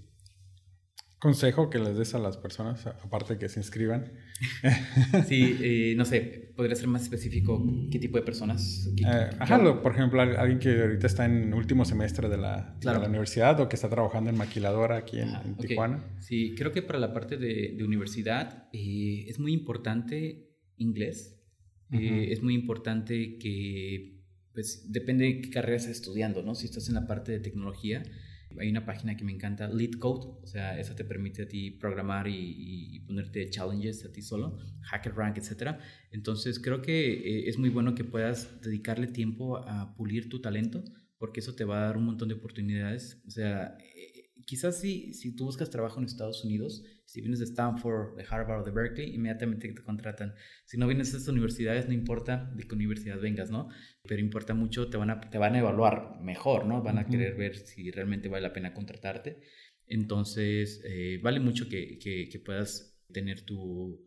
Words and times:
consejo 1.19 1.69
que 1.71 1.79
les 1.79 1.97
des 1.97 2.15
a 2.15 2.19
las 2.19 2.37
personas, 2.37 2.87
aparte 2.87 3.39
que 3.39 3.49
se 3.49 3.61
inscriban? 3.61 4.13
Sí, 5.27 5.57
eh, 5.61 5.95
no 5.97 6.05
sé, 6.05 6.53
podría 6.57 6.77
ser 6.77 6.87
más 6.89 7.03
específico 7.03 7.65
qué 7.91 7.99
tipo 7.99 8.17
de 8.19 8.23
personas. 8.23 8.89
qué- 8.97 9.05
Eh, 9.05 9.31
ajá, 9.39 9.59
lo- 9.59 9.83
por 9.83 9.93
ejemplo, 9.93 10.21
al- 10.21 10.37
alguien 10.37 10.59
que 10.59 10.81
ahorita 10.81 11.07
está 11.07 11.25
en 11.27 11.53
último 11.55 11.85
semestre 11.85 12.29
de 12.29 12.37
la, 12.37 12.77
de 12.81 12.87
la 12.87 13.01
universidad 13.09 13.59
o 13.61 13.69
que 13.69 13.77
está 13.77 13.89
trabajando 13.89 14.31
en 14.31 14.37
maquiladora 14.37 14.97
aquí 14.97 15.19
en, 15.19 15.29
Ajá, 15.29 15.43
en 15.45 15.53
ok. 15.55 15.61
Tijuana. 15.67 16.05
Sí, 16.21 16.55
creo 16.57 16.73
que 16.73 16.83
para 16.83 16.99
la 16.99 17.13
parte 17.13 17.37
de, 17.37 17.75
de 17.77 17.85
universidad 17.85 18.69
eh, 18.73 19.25
es 19.29 19.39
muy 19.39 19.53
importante 19.53 20.49
inglés. 20.77 21.35
Eh, 21.91 22.29
es 22.33 22.43
muy 22.43 22.55
importante 22.55 23.39
que, 23.39 24.21
pues, 24.53 24.93
depende 24.93 25.25
de 25.25 25.41
qué 25.41 25.51
carrera 25.51 25.77
estás 25.77 25.93
estudiando, 25.93 26.43
¿no? 26.43 26.55
Si 26.55 26.67
estás 26.67 26.87
en 26.89 26.95
la 26.97 27.07
parte 27.07 27.33
de 27.33 27.41
tecnología, 27.41 28.03
hay 28.61 28.71
una 28.71 28.85
página 28.85 29.17
que 29.17 29.25
me 29.25 29.33
encanta, 29.33 29.69
Lead 29.69 29.99
Code, 29.99 30.39
o 30.43 30.47
sea, 30.47 30.79
esa 30.79 30.95
te 30.95 31.05
permite 31.05 31.43
a 31.43 31.49
ti 31.49 31.71
programar 31.71 32.29
y, 32.29 32.95
y 32.95 33.01
ponerte 33.01 33.49
challenges 33.51 34.05
a 34.05 34.13
ti 34.13 34.23
solo, 34.23 34.59
HackerRank, 34.91 35.39
etc. 35.39 35.77
Entonces, 36.11 36.59
creo 36.59 36.83
que 36.83 37.13
eh, 37.13 37.49
es 37.49 37.59
muy 37.59 37.71
bueno 37.71 37.95
que 37.95 38.05
puedas 38.05 38.61
dedicarle 38.61 39.07
tiempo 39.07 39.59
a 39.59 39.95
pulir 39.97 40.29
tu 40.29 40.41
talento, 40.41 40.85
porque 41.19 41.41
eso 41.41 41.55
te 41.55 41.65
va 41.65 41.79
a 41.79 41.87
dar 41.87 41.97
un 41.97 42.05
montón 42.05 42.29
de 42.29 42.35
oportunidades. 42.35 43.23
O 43.27 43.31
sea, 43.31 43.77
quizás 44.49 44.81
si, 44.81 45.13
si 45.15 45.37
tú 45.37 45.45
buscas 45.45 45.71
trabajo 45.71 46.01
en 46.01 46.07
Estados 46.07 46.45
Unidos, 46.45 46.83
si 47.05 47.21
vienes 47.21 47.39
de 47.41 47.45
Stanford, 47.47 48.17
de 48.17 48.25
Harvard 48.29 48.63
o 48.63 48.65
de 48.65 48.71
Berkeley, 48.73 49.15
inmediatamente 49.15 49.69
te 49.73 49.83
contratan. 49.83 50.35
Si 50.65 50.77
no 50.79 50.87
vienes 50.87 51.13
a 51.15 51.19
estas 51.19 51.29
universidades, 51.29 51.87
no 51.87 51.93
importa 51.95 52.51
de 52.57 52.65
qué 52.67 52.75
universidad 52.75 53.21
vengas, 53.21 53.51
¿no? 53.51 53.69
Pero 54.09 54.21
importa 54.21 54.55
mucho, 54.55 54.89
te 54.91 54.97
van 54.97 55.11
a, 55.11 55.21
te 55.21 55.39
van 55.39 55.55
a 55.55 55.59
evaluar 55.61 56.21
mejor, 56.23 56.67
¿no? 56.67 56.83
Van 56.83 56.99
a 56.99 57.03
Ujú. 57.03 57.11
querer 57.13 57.35
ver 57.37 57.57
si 57.57 57.91
realmente 57.91 58.29
vale 58.29 58.43
la 58.49 58.53
pena 58.55 58.75
contratarte. 58.75 59.41
Entonces, 59.87 60.81
eh, 60.85 61.21
vale 61.23 61.41
mucho 61.41 61.69
que, 61.69 61.99
que- 61.99 62.29
que 62.29 62.39
puedas 62.41 62.99
tener 63.13 63.43
tu, 63.43 64.07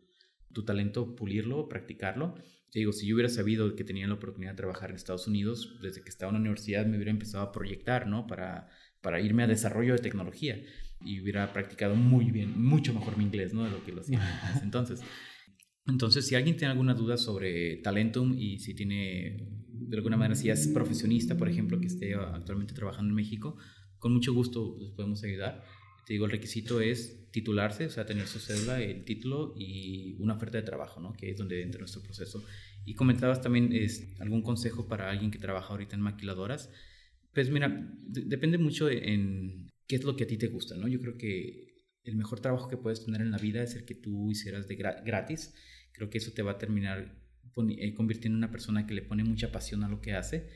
tu 0.52 0.64
talento, 0.64 1.14
pulirlo, 1.16 1.68
practicarlo. 1.68 2.34
Te 2.70 2.78
digo, 2.78 2.92
si 2.92 3.06
yo 3.06 3.14
hubiera 3.16 3.28
sabido 3.28 3.74
que 3.76 3.84
tenía 3.84 4.06
la 4.06 4.14
oportunidad 4.14 4.52
de 4.52 4.56
trabajar 4.58 4.90
en 4.90 4.96
Estados 4.96 5.26
Unidos, 5.26 5.78
desde 5.82 6.02
que 6.02 6.08
estaba 6.10 6.30
en 6.30 6.34
la 6.34 6.40
universidad 6.40 6.86
me 6.86 6.96
hubiera 6.96 7.10
empezado 7.10 7.44
a 7.44 7.52
proyectar, 7.52 8.06
¿no? 8.06 8.26
Para, 8.26 8.68
para 9.02 9.20
irme 9.20 9.42
a 9.42 9.46
desarrollo 9.46 9.94
de 9.94 9.98
tecnología 9.98 10.62
y 11.04 11.20
hubiera 11.20 11.52
practicado 11.52 11.94
muy 11.96 12.30
bien, 12.30 12.60
mucho 12.62 12.94
mejor 12.94 13.18
mi 13.18 13.24
inglés, 13.24 13.52
¿no? 13.52 13.64
De 13.64 13.70
lo 13.70 13.84
que 13.84 13.92
lo 13.92 14.00
hacía 14.00 14.20
entonces. 14.62 15.00
Entonces, 15.86 16.26
si 16.26 16.36
alguien 16.36 16.56
tiene 16.56 16.70
alguna 16.70 16.94
duda 16.94 17.16
sobre 17.16 17.76
Talentum 17.78 18.38
y 18.38 18.58
si 18.60 18.74
tiene, 18.74 19.48
de 19.68 19.96
alguna 19.96 20.16
manera, 20.16 20.36
si 20.36 20.48
es 20.48 20.68
profesionista, 20.68 21.36
por 21.36 21.48
ejemplo, 21.48 21.80
que 21.80 21.88
esté 21.88 22.14
actualmente 22.14 22.72
trabajando 22.72 23.10
en 23.10 23.16
México, 23.16 23.56
con 23.98 24.12
mucho 24.12 24.32
gusto 24.32 24.76
les 24.80 24.92
podemos 24.92 25.22
ayudar. 25.24 25.64
Te 26.06 26.14
digo, 26.14 26.26
el 26.26 26.32
requisito 26.32 26.80
es 26.80 27.30
titularse, 27.32 27.86
o 27.86 27.90
sea, 27.90 28.06
tener 28.06 28.26
su 28.26 28.38
cédula, 28.38 28.80
el 28.80 29.04
título 29.04 29.54
y 29.56 30.16
una 30.20 30.34
oferta 30.34 30.58
de 30.58 30.64
trabajo, 30.64 31.00
¿no? 31.00 31.12
Que 31.12 31.30
es 31.30 31.36
donde 31.36 31.62
entra 31.62 31.80
nuestro 31.80 32.02
proceso. 32.02 32.44
Y 32.84 32.94
comentabas 32.94 33.40
también 33.40 33.72
es, 33.72 34.20
algún 34.20 34.42
consejo 34.42 34.86
para 34.86 35.10
alguien 35.10 35.30
que 35.30 35.38
trabaja 35.38 35.68
ahorita 35.68 35.96
en 35.96 36.02
maquiladoras. 36.02 36.70
Pues 37.32 37.50
mira, 37.50 37.68
de- 38.06 38.22
depende 38.22 38.58
mucho 38.58 38.90
en 38.90 39.68
qué 39.86 39.96
es 39.96 40.04
lo 40.04 40.16
que 40.16 40.24
a 40.24 40.26
ti 40.26 40.36
te 40.36 40.48
gusta, 40.48 40.76
¿no? 40.76 40.88
Yo 40.88 41.00
creo 41.00 41.16
que 41.16 41.68
el 42.04 42.16
mejor 42.16 42.40
trabajo 42.40 42.68
que 42.68 42.76
puedes 42.76 43.04
tener 43.04 43.20
en 43.20 43.30
la 43.30 43.38
vida 43.38 43.62
es 43.62 43.74
el 43.74 43.84
que 43.84 43.94
tú 43.94 44.30
hicieras 44.30 44.68
de 44.68 44.76
gra- 44.78 45.02
gratis. 45.04 45.54
Creo 45.92 46.10
que 46.10 46.18
eso 46.18 46.32
te 46.32 46.42
va 46.42 46.52
a 46.52 46.58
terminar 46.58 47.18
eh, 47.78 47.94
convirtiendo 47.94 48.36
en 48.36 48.44
una 48.44 48.50
persona 48.50 48.86
que 48.86 48.94
le 48.94 49.02
pone 49.02 49.24
mucha 49.24 49.50
pasión 49.52 49.84
a 49.84 49.88
lo 49.88 50.00
que 50.00 50.14
hace 50.14 50.48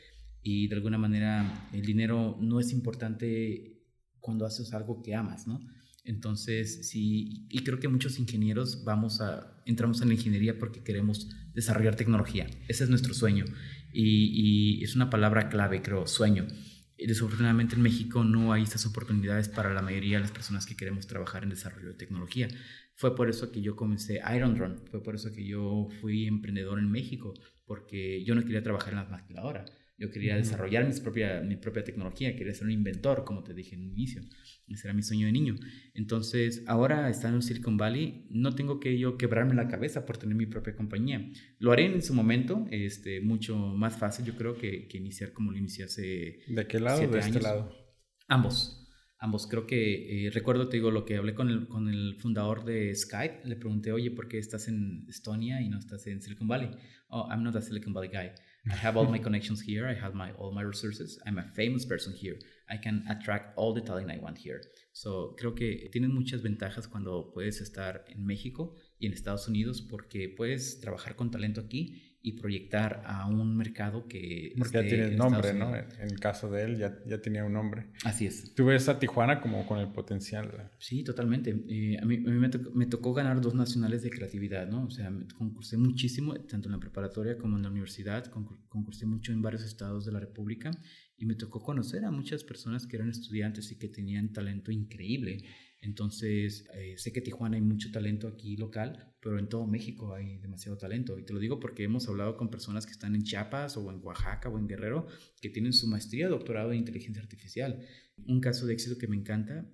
y 0.42 0.68
de 0.68 0.74
alguna 0.76 0.98
manera 0.98 1.68
el 1.72 1.82
dinero 1.84 2.38
no 2.40 2.60
es 2.60 2.72
importante 2.72 3.82
cuando 4.20 4.46
haces 4.46 4.72
algo 4.72 5.02
que 5.02 5.14
amas, 5.14 5.46
¿no? 5.46 5.60
Entonces, 6.04 6.88
sí, 6.88 7.46
y 7.50 7.64
creo 7.64 7.80
que 7.80 7.88
muchos 7.88 8.18
ingenieros 8.20 8.84
vamos 8.84 9.20
a, 9.20 9.60
entramos 9.66 10.00
en 10.02 10.08
la 10.08 10.14
ingeniería 10.14 10.56
porque 10.58 10.82
queremos 10.84 11.28
desarrollar 11.52 11.96
tecnología. 11.96 12.46
Ese 12.68 12.84
es 12.84 12.90
nuestro 12.90 13.12
sueño. 13.12 13.44
Y, 13.98 14.78
y 14.80 14.84
es 14.84 14.94
una 14.94 15.08
palabra 15.08 15.48
clave, 15.48 15.80
creo, 15.80 16.06
sueño. 16.06 16.46
Desafortunadamente 16.98 17.76
en 17.76 17.82
México 17.82 18.24
no 18.24 18.52
hay 18.52 18.62
estas 18.62 18.84
oportunidades 18.86 19.48
para 19.48 19.72
la 19.72 19.82
mayoría 19.82 20.16
de 20.16 20.22
las 20.22 20.32
personas 20.32 20.66
que 20.66 20.76
queremos 20.76 21.06
trabajar 21.06 21.42
en 21.42 21.50
desarrollo 21.50 21.88
de 21.88 21.94
tecnología. 21.94 22.48
Fue 22.94 23.14
por 23.14 23.28
eso 23.28 23.50
que 23.50 23.60
yo 23.60 23.76
comencé 23.76 24.20
Iron 24.34 24.56
Run, 24.56 24.82
fue 24.90 25.02
por 25.02 25.14
eso 25.14 25.32
que 25.32 25.46
yo 25.46 25.88
fui 26.00 26.26
emprendedor 26.26 26.78
en 26.78 26.90
México, 26.90 27.34
porque 27.66 28.24
yo 28.24 28.34
no 28.34 28.42
quería 28.42 28.62
trabajar 28.62 28.94
en 28.94 29.00
la 29.00 29.04
maquiladora. 29.04 29.64
Yo 29.98 30.10
quería 30.10 30.34
Ujú. 30.34 30.42
desarrollar 30.44 30.86
mis 30.86 31.00
propia, 31.00 31.40
mi 31.40 31.56
propia 31.56 31.82
tecnología, 31.82 32.36
quería 32.36 32.52
ser 32.52 32.64
un 32.66 32.72
inventor, 32.72 33.24
como 33.24 33.42
te 33.42 33.54
dije 33.54 33.74
en 33.74 33.82
un 33.82 33.90
inicio. 33.92 34.22
Ese 34.68 34.86
era 34.86 34.94
mi 34.94 35.02
sueño 35.02 35.26
de 35.26 35.32
niño. 35.32 35.56
Entonces, 35.94 36.62
ahora 36.66 37.08
estando 37.08 37.36
en 37.38 37.42
Silicon 37.42 37.76
Valley, 37.76 38.26
no 38.30 38.54
tengo 38.54 38.78
que 38.78 38.98
yo 38.98 39.16
quebrarme 39.16 39.54
la 39.54 39.68
cabeza 39.68 40.04
por 40.04 40.18
tener 40.18 40.34
mi 40.34 40.46
propia 40.46 40.76
compañía. 40.76 41.26
Lo 41.58 41.72
haré 41.72 41.86
en 41.86 42.02
su 42.02 42.12
momento, 42.14 42.66
este, 42.70 43.20
mucho 43.20 43.56
más 43.56 43.96
fácil, 43.96 44.24
yo 44.26 44.36
creo, 44.36 44.56
que, 44.58 44.86
que 44.88 44.98
iniciar 44.98 45.32
como 45.32 45.52
lo 45.52 45.58
inicié 45.58 45.84
hace 45.84 46.40
¿De 46.46 46.66
qué 46.66 46.78
lado? 46.80 46.98
Siete 46.98 47.14
De 47.14 47.18
este 47.20 47.30
años. 47.30 47.42
lado. 47.42 47.72
Ambos. 48.28 48.82
Ambos. 49.18 49.46
Creo 49.46 49.66
que 49.66 50.26
eh, 50.26 50.30
recuerdo, 50.30 50.68
te 50.68 50.76
digo, 50.76 50.90
lo 50.90 51.04
que 51.06 51.16
hablé 51.16 51.34
con 51.34 51.48
el, 51.48 51.68
con 51.68 51.88
el 51.88 52.16
fundador 52.16 52.64
de 52.64 52.94
Skype. 52.94 53.40
Le 53.44 53.56
pregunté, 53.56 53.92
oye, 53.92 54.10
¿por 54.10 54.28
qué 54.28 54.38
estás 54.38 54.68
en 54.68 55.06
Estonia 55.08 55.62
y 55.62 55.68
no 55.70 55.78
estás 55.78 56.06
en 56.06 56.20
Silicon 56.20 56.48
Valley? 56.48 56.70
Oh, 57.08 57.28
I'm 57.30 57.42
not 57.42 57.56
a 57.56 57.62
Silicon 57.62 57.94
Valley 57.94 58.10
guy. 58.10 58.30
I 58.70 58.74
have 58.74 58.96
all 58.96 59.04
my 59.06 59.18
connections 59.18 59.60
here. 59.60 59.86
I 59.86 59.94
have 59.94 60.14
my 60.14 60.32
all 60.32 60.52
my 60.52 60.62
resources. 60.62 61.18
I'm 61.26 61.38
a 61.38 61.44
famous 61.54 61.84
person 61.84 62.12
here. 62.12 62.36
I 62.68 62.76
can 62.76 63.04
attract 63.08 63.56
all 63.56 63.72
the 63.72 63.80
talent 63.80 64.10
I 64.10 64.18
want 64.18 64.38
here. 64.38 64.60
So 64.92 65.36
creo 65.38 65.54
que 65.54 65.88
tienen 65.92 66.12
muchas 66.12 66.42
ventajas 66.42 66.88
cuando 66.88 67.30
puedes 67.32 67.60
estar 67.60 68.04
en 68.08 68.26
México 68.26 68.74
y 68.98 69.06
en 69.06 69.12
Estados 69.12 69.46
Unidos 69.46 69.80
porque 69.82 70.28
puedes 70.28 70.80
trabajar 70.80 71.14
con 71.14 71.30
talento 71.30 71.60
aquí 71.60 72.05
y 72.26 72.32
proyectar 72.32 73.04
a 73.06 73.28
un 73.28 73.56
mercado 73.56 74.08
que... 74.08 74.52
Porque 74.58 74.82
ya 74.82 74.88
tiene 74.88 75.10
nombre, 75.12 75.54
¿no? 75.54 75.76
En 75.76 76.10
el 76.10 76.18
caso 76.18 76.50
de 76.50 76.64
él 76.64 76.76
ya, 76.76 76.98
ya 77.06 77.22
tenía 77.22 77.44
un 77.44 77.52
nombre. 77.52 77.92
Así 78.02 78.26
es. 78.26 78.52
¿Tú 78.52 78.64
ves 78.64 78.88
a 78.88 78.98
Tijuana 78.98 79.40
como 79.40 79.64
con 79.64 79.78
el 79.78 79.92
potencial? 79.92 80.72
Sí, 80.80 81.04
totalmente. 81.04 81.50
Eh, 81.68 81.96
a 82.02 82.04
mí, 82.04 82.16
a 82.16 82.18
mí 82.18 82.32
me, 82.32 82.48
tocó, 82.48 82.70
me, 82.72 82.86
tocó, 82.86 83.14
ganar 83.14 83.40
dos 83.40 83.54
nacionales 83.54 84.02
de 84.02 84.10
creatividad, 84.10 84.66
¿no? 84.66 84.86
O 84.86 84.90
sea, 84.90 85.08
concursé 85.38 85.76
muchísimo, 85.76 86.34
tanto 86.34 86.66
en 86.66 86.72
la 86.72 86.80
preparatoria 86.80 87.38
como 87.38 87.58
en 87.58 87.62
la 87.62 87.70
universidad, 87.70 88.24
concursé 88.68 89.06
mucho 89.06 89.32
en 89.32 89.40
varios 89.40 89.62
estados 89.62 90.04
de 90.04 90.10
la 90.10 90.18
República 90.18 90.72
y 91.16 91.26
me 91.26 91.36
tocó 91.36 91.62
conocer 91.62 92.04
a 92.04 92.10
muchas 92.10 92.42
personas 92.42 92.88
que 92.88 92.96
eran 92.96 93.08
estudiantes 93.08 93.70
y 93.70 93.78
que 93.78 93.88
tenían 93.88 94.32
talento 94.32 94.72
increíble. 94.72 95.44
Entonces, 95.80 96.66
eh, 96.74 96.94
sé 96.96 97.12
que 97.12 97.20
Tijuana 97.20 97.54
hay 97.54 97.62
mucho 97.62 97.92
talento 97.92 98.26
aquí 98.26 98.56
local, 98.56 99.14
pero 99.26 99.40
en 99.40 99.48
todo 99.48 99.66
México 99.66 100.14
hay 100.14 100.38
demasiado 100.38 100.78
talento. 100.78 101.18
Y 101.18 101.24
te 101.24 101.32
lo 101.32 101.40
digo 101.40 101.58
porque 101.58 101.82
hemos 101.82 102.06
hablado 102.06 102.36
con 102.36 102.48
personas 102.48 102.86
que 102.86 102.92
están 102.92 103.16
en 103.16 103.24
Chiapas 103.24 103.76
o 103.76 103.90
en 103.90 103.98
Oaxaca 104.00 104.48
o 104.48 104.56
en 104.56 104.68
Guerrero 104.68 105.08
que 105.40 105.48
tienen 105.48 105.72
su 105.72 105.88
maestría, 105.88 106.28
doctorado 106.28 106.70
en 106.70 106.78
inteligencia 106.78 107.20
artificial. 107.20 107.84
Un 108.24 108.40
caso 108.40 108.66
de 108.66 108.74
éxito 108.74 108.98
que 108.98 109.08
me 109.08 109.16
encanta 109.16 109.68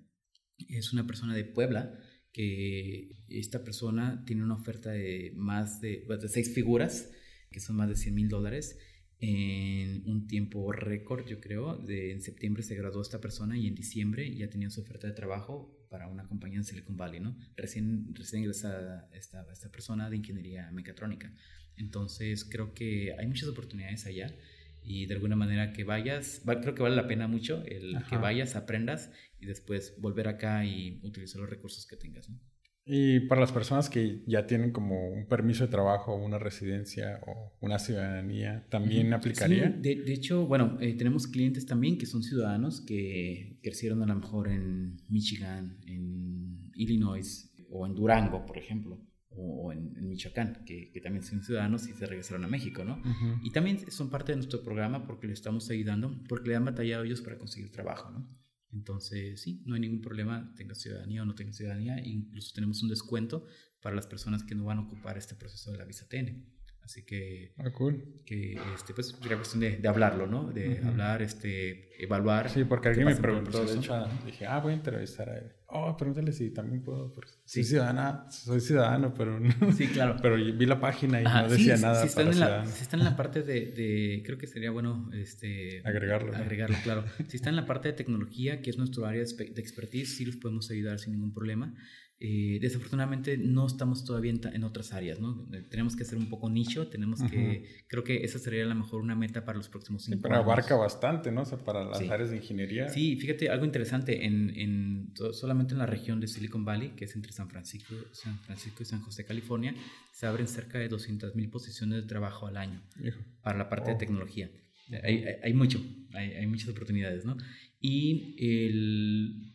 es 0.56 0.94
una 0.94 1.06
persona 1.06 1.34
de 1.34 1.44
Puebla 1.44 1.98
que 2.32 3.10
esta 3.28 3.62
persona 3.62 4.24
tiene 4.24 4.42
una 4.42 4.54
oferta 4.54 4.90
de 4.90 5.34
más 5.36 5.82
de, 5.82 6.06
de 6.08 6.28
seis 6.30 6.54
figuras, 6.54 7.10
que 7.50 7.60
son 7.60 7.76
más 7.76 7.90
de 7.90 7.96
100 7.96 8.14
mil 8.14 8.30
dólares 8.30 8.78
en 9.22 10.02
un 10.04 10.26
tiempo 10.26 10.72
récord, 10.72 11.24
yo 11.26 11.40
creo. 11.40 11.76
De, 11.76 12.10
en 12.10 12.20
septiembre 12.20 12.64
se 12.64 12.74
graduó 12.74 13.00
esta 13.00 13.20
persona 13.20 13.56
y 13.56 13.68
en 13.68 13.76
diciembre 13.76 14.34
ya 14.34 14.50
tenía 14.50 14.68
su 14.68 14.80
oferta 14.80 15.06
de 15.06 15.12
trabajo 15.12 15.86
para 15.88 16.08
una 16.08 16.26
compañía 16.26 16.58
en 16.58 16.64
Silicon 16.64 16.96
Valley, 16.96 17.20
¿no? 17.20 17.36
Recién, 17.56 18.12
recién 18.14 18.42
ingresa 18.42 19.08
esta, 19.12 19.46
esta 19.52 19.70
persona 19.70 20.10
de 20.10 20.16
ingeniería 20.16 20.70
mecatrónica. 20.72 21.32
Entonces 21.76 22.44
creo 22.44 22.74
que 22.74 23.14
hay 23.16 23.26
muchas 23.28 23.48
oportunidades 23.48 24.06
allá 24.06 24.34
y 24.82 25.06
de 25.06 25.14
alguna 25.14 25.36
manera 25.36 25.72
que 25.72 25.84
vayas, 25.84 26.42
creo 26.44 26.74
que 26.74 26.82
vale 26.82 26.96
la 26.96 27.06
pena 27.06 27.28
mucho 27.28 27.62
el 27.64 27.96
que 28.10 28.16
vayas, 28.16 28.56
aprendas 28.56 29.12
y 29.38 29.46
después 29.46 29.94
volver 30.00 30.26
acá 30.26 30.64
y 30.64 30.98
utilizar 31.04 31.40
los 31.40 31.48
recursos 31.48 31.86
que 31.86 31.96
tengas, 31.96 32.28
¿no? 32.28 32.40
Y 32.84 33.20
para 33.20 33.40
las 33.40 33.52
personas 33.52 33.88
que 33.88 34.22
ya 34.26 34.46
tienen 34.46 34.72
como 34.72 35.08
un 35.08 35.26
permiso 35.26 35.64
de 35.64 35.70
trabajo, 35.70 36.16
una 36.16 36.38
residencia 36.38 37.20
o 37.26 37.52
una 37.60 37.78
ciudadanía, 37.78 38.66
¿también 38.70 39.12
aplicaría? 39.12 39.68
de, 39.68 40.02
de, 40.02 40.12
hecho, 40.12 40.46
bueno, 40.46 40.78
eh, 40.80 40.94
tenemos 40.94 41.28
clientes 41.28 41.64
también 41.64 41.96
que 41.96 42.06
son 42.06 42.24
ciudadanos 42.24 42.80
que 42.80 43.60
crecieron 43.62 44.02
a 44.02 44.06
lo 44.06 44.16
mejor 44.16 44.48
en 44.48 44.96
Michigan, 45.08 45.78
en 45.86 46.72
Illinois 46.74 47.54
o 47.70 47.86
en 47.86 47.94
Durango, 47.94 48.44
por 48.44 48.58
ejemplo, 48.58 49.00
o, 49.30 49.72
en, 49.72 50.08
Michoacán, 50.08 50.64
que, 50.66 50.90
que, 50.90 51.00
también 51.00 51.22
son 51.22 51.42
ciudadanos 51.42 51.86
y 51.88 51.92
se 51.92 52.04
regresaron 52.04 52.44
a 52.44 52.48
México, 52.48 52.84
¿no? 52.84 53.00
Y 53.42 53.50
también 53.50 53.78
son 53.90 54.10
parte 54.10 54.32
de 54.32 54.36
nuestro 54.36 54.62
programa 54.62 55.06
porque 55.06 55.26
le 55.26 55.32
estamos 55.32 55.70
ayudando, 55.70 56.20
porque 56.28 56.50
le 56.50 56.56
han 56.56 56.64
batallado 56.64 57.04
ellos 57.04 57.22
para 57.22 57.38
conseguir 57.38 57.70
trabajo, 57.70 58.10
¿no? 58.10 58.28
Entonces, 58.72 59.40
sí, 59.40 59.62
no 59.66 59.74
hay 59.74 59.80
ningún 59.80 60.00
problema, 60.00 60.52
tenga 60.56 60.74
ciudadanía 60.74 61.22
o 61.22 61.26
no 61.26 61.34
tenga 61.34 61.52
ciudadanía. 61.52 62.00
Incluso 62.04 62.52
tenemos 62.54 62.82
un 62.82 62.88
descuento 62.88 63.46
para 63.80 63.94
las 63.94 64.06
personas 64.06 64.44
que 64.44 64.54
no 64.54 64.64
van 64.64 64.78
a 64.78 64.82
ocupar 64.82 65.18
este 65.18 65.34
proceso 65.34 65.70
de 65.72 65.78
la 65.78 65.84
visa 65.84 66.06
TN. 66.08 66.44
Así 66.84 67.04
que, 67.04 67.54
ah, 67.58 67.70
cool. 67.70 68.22
que 68.26 68.58
este, 68.74 68.92
pues 68.92 69.16
sería 69.20 69.36
cuestión 69.36 69.60
de, 69.60 69.76
de 69.76 69.88
hablarlo, 69.88 70.26
¿no? 70.26 70.50
De 70.50 70.80
hablar, 70.84 71.22
este, 71.22 72.02
evaluar. 72.02 72.50
Sí, 72.50 72.64
porque 72.64 72.88
alguien 72.88 73.06
me 73.06 73.14
preguntó, 73.14 73.64
de 73.64 73.76
hecho, 73.76 74.04
dije, 74.26 74.46
ah, 74.46 74.58
voy 74.58 74.72
a 74.72 74.76
entrevistar 74.76 75.28
a 75.28 75.38
él. 75.38 75.52
Oh, 75.74 75.96
pregúntale 75.96 76.32
si 76.32 76.50
también 76.50 76.82
puedo. 76.82 77.14
Sí. 77.44 77.62
Soy 77.62 77.64
ciudadana, 77.64 78.26
soy 78.30 78.60
ciudadano, 78.60 79.14
pero 79.14 79.40
no. 79.40 79.72
Sí, 79.72 79.86
claro. 79.88 80.16
pero 80.20 80.36
vi 80.36 80.66
la 80.66 80.80
página 80.80 81.20
y 81.20 81.24
no 81.24 81.48
decía 81.48 81.76
nada. 81.76 82.02
Si 82.02 82.08
están, 82.08 82.28
en 82.28 82.40
la, 82.40 82.66
si 82.66 82.82
están 82.82 83.00
en 83.00 83.06
la 83.06 83.16
parte 83.16 83.42
de, 83.42 83.72
de, 83.72 84.22
creo 84.26 84.36
que 84.36 84.46
sería 84.46 84.70
bueno 84.70 85.08
este, 85.14 85.80
agregarlo. 85.84 86.36
Agregarlo, 86.36 86.76
claro. 86.82 87.04
si 87.28 87.36
están 87.36 87.52
en 87.52 87.56
la 87.56 87.66
parte 87.66 87.88
de 87.88 87.94
tecnología, 87.94 88.60
que 88.60 88.68
es 88.68 88.76
nuestro 88.76 89.06
área 89.06 89.22
de 89.22 89.60
expertise, 89.60 90.16
sí 90.16 90.26
los 90.26 90.36
podemos 90.36 90.70
ayudar 90.70 90.98
sin 90.98 91.14
ningún 91.14 91.32
problema. 91.32 91.74
Eh, 92.24 92.60
desafortunadamente 92.60 93.36
no 93.36 93.66
estamos 93.66 94.04
todavía 94.04 94.32
en, 94.32 94.62
otras 94.62 94.92
áreas, 94.92 95.18
¿no? 95.18 95.44
Eh, 95.52 95.64
tenemos 95.68 95.96
que 95.96 96.04
hacer 96.04 96.16
un 96.16 96.28
poco 96.28 96.48
nicho, 96.48 96.86
tenemos 96.86 97.20
que, 97.20 97.82
creo 97.88 98.04
que 98.04 98.22
esa 98.22 98.38
sería 98.38 98.62
a 98.62 98.68
lo 98.68 98.76
mejor 98.76 99.00
una 99.00 99.16
meta 99.16 99.44
para 99.44 99.58
los 99.58 99.68
próximos 99.68 100.04
cinco 100.04 100.20
pero 100.22 100.36
abarca 100.36 100.76
bastante, 100.76 101.32
¿no? 101.32 101.42
O 101.42 101.44
sea, 101.44 101.58
para 101.58 101.84
las 101.84 102.00
áreas 102.08 102.30
de 102.30 102.36
ingeniería. 102.36 102.88
Sí, 102.90 103.16
fíjate, 103.16 103.50
algo 103.50 103.64
interesante, 103.64 104.24
en, 104.24 104.56
en, 104.56 105.12
solamente 105.32 105.72
en 105.72 105.80
la 105.80 105.86
región 105.86 106.20
de 106.20 106.28
Silicon 106.28 106.64
Valley, 106.64 106.90
que 106.90 107.06
es 107.06 107.16
entre 107.16 107.32
San 107.32 107.48
Francisco, 107.48 107.92
San 108.12 108.38
Francisco 108.38 108.84
y 108.84 108.86
San 108.86 109.00
José, 109.00 109.24
California, 109.24 109.74
se 110.12 110.26
abren 110.26 110.46
cerca 110.46 110.78
de 110.78 110.88
200 110.88 111.34
mil 111.34 111.50
posiciones 111.50 112.02
de 112.02 112.08
trabajo 112.08 112.46
al 112.46 112.56
año 112.56 112.84
para 113.42 113.58
la 113.58 113.68
parte 113.68 113.90
de 113.90 113.96
tecnología. 113.96 114.48
Hay, 115.02 115.24
hay, 115.24 115.34
hay 115.42 115.54
mucho, 115.54 115.84
hay, 116.12 116.34
hay 116.34 116.46
muchas 116.46 116.68
oportunidades, 116.68 117.24
¿no? 117.24 117.36
Y 117.80 118.36
el 118.38 119.54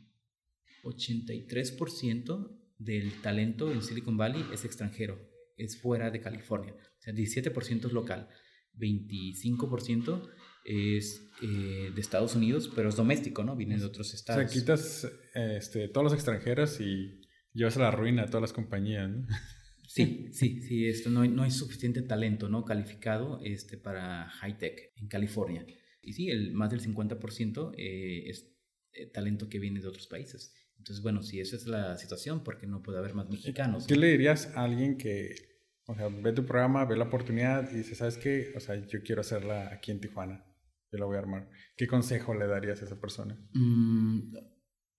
83% 0.84 2.57
del 2.78 3.22
talento 3.22 3.72
en 3.72 3.82
Silicon 3.82 4.18
Valley 4.18 4.46
es 4.54 4.66
extranjero, 4.66 5.20
es 5.56 5.80
fuera 5.80 6.12
de 6.12 6.22
California. 6.22 6.74
O 6.74 7.02
sea, 7.02 7.14
17% 7.14 7.86
es 7.86 7.92
local, 7.94 8.30
25% 8.76 10.30
es 10.66 11.32
eh, 11.42 11.92
de 11.94 12.02
Estados 12.02 12.36
Unidos, 12.36 12.72
pero 12.76 12.90
es 12.90 12.96
doméstico, 12.96 13.44
¿no? 13.44 13.56
Viene 13.56 13.78
de 13.78 13.86
otros 13.86 14.14
estados. 14.14 14.44
O 14.44 14.48
sea, 14.48 14.62
quitas 14.62 15.08
este, 15.34 15.88
todos 15.88 16.04
los 16.04 16.14
extranjeros 16.14 16.80
y 16.82 17.22
llevas 17.54 17.78
a 17.78 17.82
la 17.82 17.92
ruina 17.92 18.24
a 18.24 18.26
todas 18.28 18.42
las 18.42 18.54
compañías, 18.54 19.10
¿no? 19.10 19.28
Sí, 19.88 20.28
sí, 20.34 20.62
sí, 20.62 20.86
esto 20.86 21.10
no, 21.10 21.22
hay, 21.22 21.30
no 21.30 21.44
hay 21.44 21.50
suficiente 21.50 22.02
talento, 22.02 22.50
¿no? 22.50 22.66
Calificado 22.66 23.40
este, 23.44 23.78
para 23.78 24.28
high 24.30 24.58
tech 24.58 24.92
en 24.98 25.08
California. 25.08 25.66
Y 26.02 26.12
sí, 26.12 26.30
el, 26.30 26.52
más 26.52 26.70
del 26.70 26.82
50% 26.82 27.74
eh, 27.78 28.30
es 28.30 28.54
eh, 28.92 29.08
talento 29.08 29.48
que 29.48 29.60
viene 29.60 29.80
de 29.80 29.88
otros 29.88 30.08
países. 30.08 30.54
Entonces, 30.78 31.02
bueno, 31.04 31.22
si 31.24 31.40
esa 31.40 31.56
es 31.56 31.68
la 31.68 31.98
situación, 31.98 32.44
¿por 32.44 32.58
qué 32.58 32.68
no 32.68 32.82
puede 32.82 33.00
haber 33.00 33.14
más 33.14 33.30
mexicanos? 33.30 33.88
¿Qué 33.88 33.96
le 33.96 34.08
dirías 34.08 34.56
a 34.56 34.64
alguien 34.64 34.98
que, 34.98 35.36
o 35.86 35.96
sea, 35.96 36.08
ve 36.10 36.32
tu 36.34 36.46
programa, 36.46 36.86
ve 36.86 36.96
la 36.96 37.06
oportunidad 37.06 37.70
y 37.72 37.78
dice, 37.78 37.96
¿sabes 37.96 38.18
qué? 38.18 38.54
O 38.56 38.60
sea, 38.60 38.76
yo 38.76 39.02
quiero 39.04 39.22
hacerla 39.22 39.70
aquí 39.74 39.92
en 39.92 40.00
Tijuana, 40.00 40.46
yo 40.92 40.98
la 40.98 41.06
voy 41.06 41.18
a 41.18 41.20
armar. 41.20 41.50
¿Qué 41.76 41.88
consejo 41.88 42.34
le 42.34 42.48
darías 42.48 42.82
a 42.82 42.86
esa 42.86 43.00
persona? 43.00 43.38
Mm, 43.54 44.34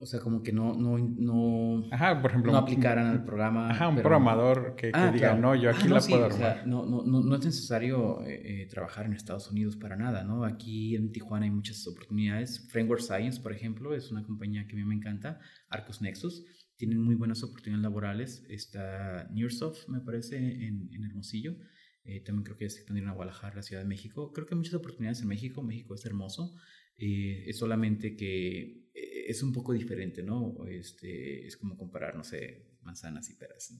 o 0.01 0.05
sea, 0.05 0.21
como 0.21 0.41
que 0.41 0.53
no, 0.53 0.73
no, 0.75 0.97
no, 0.97 1.85
ajá, 1.91 2.21
por 2.21 2.31
ejemplo, 2.31 2.53
no 2.53 2.57
aplicaran 2.57 3.07
al 3.07 3.25
programa. 3.25 3.69
Ajá, 3.69 3.89
un 3.89 3.97
programador 3.97 4.75
que, 4.77 4.91
ah, 4.93 5.11
diga, 5.11 5.35
no, 5.35 5.55
yo 5.55 5.69
aquí 5.69 5.87
ah, 5.87 5.95
la 5.95 5.99
puedo 5.99 6.25
armar. 6.25 6.65
no, 6.65 6.85
no, 6.85 7.03
no, 7.03 7.35
es 7.35 7.43
necesario 7.43 8.21
eh, 8.25 8.61
eh, 8.61 8.67
trabajar 8.67 9.05
en 9.07 9.13
Estados 9.13 9.51
Unidos 9.51 9.75
para 9.75 9.97
nada, 9.97 10.23
¿no? 10.23 10.45
Aquí 10.45 10.95
en 10.95 11.11
Tijuana 11.11 11.45
hay 11.45 11.51
muchas 11.51 11.85
oportunidades. 11.85 12.69
Framework 12.71 13.01
Science, 13.01 13.41
por 13.41 13.51
ejemplo, 13.51 13.93
es 13.93 14.09
una 14.09 14.23
compañía 14.23 14.65
que 14.67 14.73
a 14.73 14.79
mí 14.79 14.85
me 14.85 14.95
encanta. 14.95 15.41
Arcos 15.67 16.01
Nexus, 16.01 16.45
tienen 16.77 17.01
muy 17.01 17.15
buenas 17.15 17.43
oportunidades 17.43 17.83
laborales. 17.83 18.45
Está 18.47 19.27
Nearsoft, 19.31 19.89
me 19.89 19.99
parece, 19.99 20.37
en, 20.37 20.89
en 20.93 21.03
Hermosillo. 21.03 21.57
Eh, 22.05 22.21
también 22.21 22.43
creo 22.43 22.57
que 22.57 22.69
se 22.69 22.77
expandieron 22.79 23.11
a 23.11 23.13
Guadalajara, 23.13 23.57
la 23.57 23.61
Ciudad 23.63 23.81
de 23.81 23.87
México. 23.87 24.31
Creo 24.33 24.47
que 24.47 24.55
hay 24.55 24.57
muchas 24.57 24.73
oportunidades 24.73 25.21
en 25.21 25.27
México. 25.27 25.61
México 25.61 25.93
es 25.93 26.05
hermoso. 26.05 26.55
Es 26.99 27.57
solamente 27.57 28.15
que 28.15 28.89
es 28.93 29.43
un 29.43 29.53
poco 29.53 29.73
diferente, 29.73 30.23
¿no? 30.23 30.65
Este, 30.67 31.45
es 31.45 31.55
como 31.55 31.77
comparar, 31.77 32.15
no 32.15 32.23
sé, 32.23 32.77
manzanas 32.81 33.29
y 33.29 33.35
peras. 33.35 33.71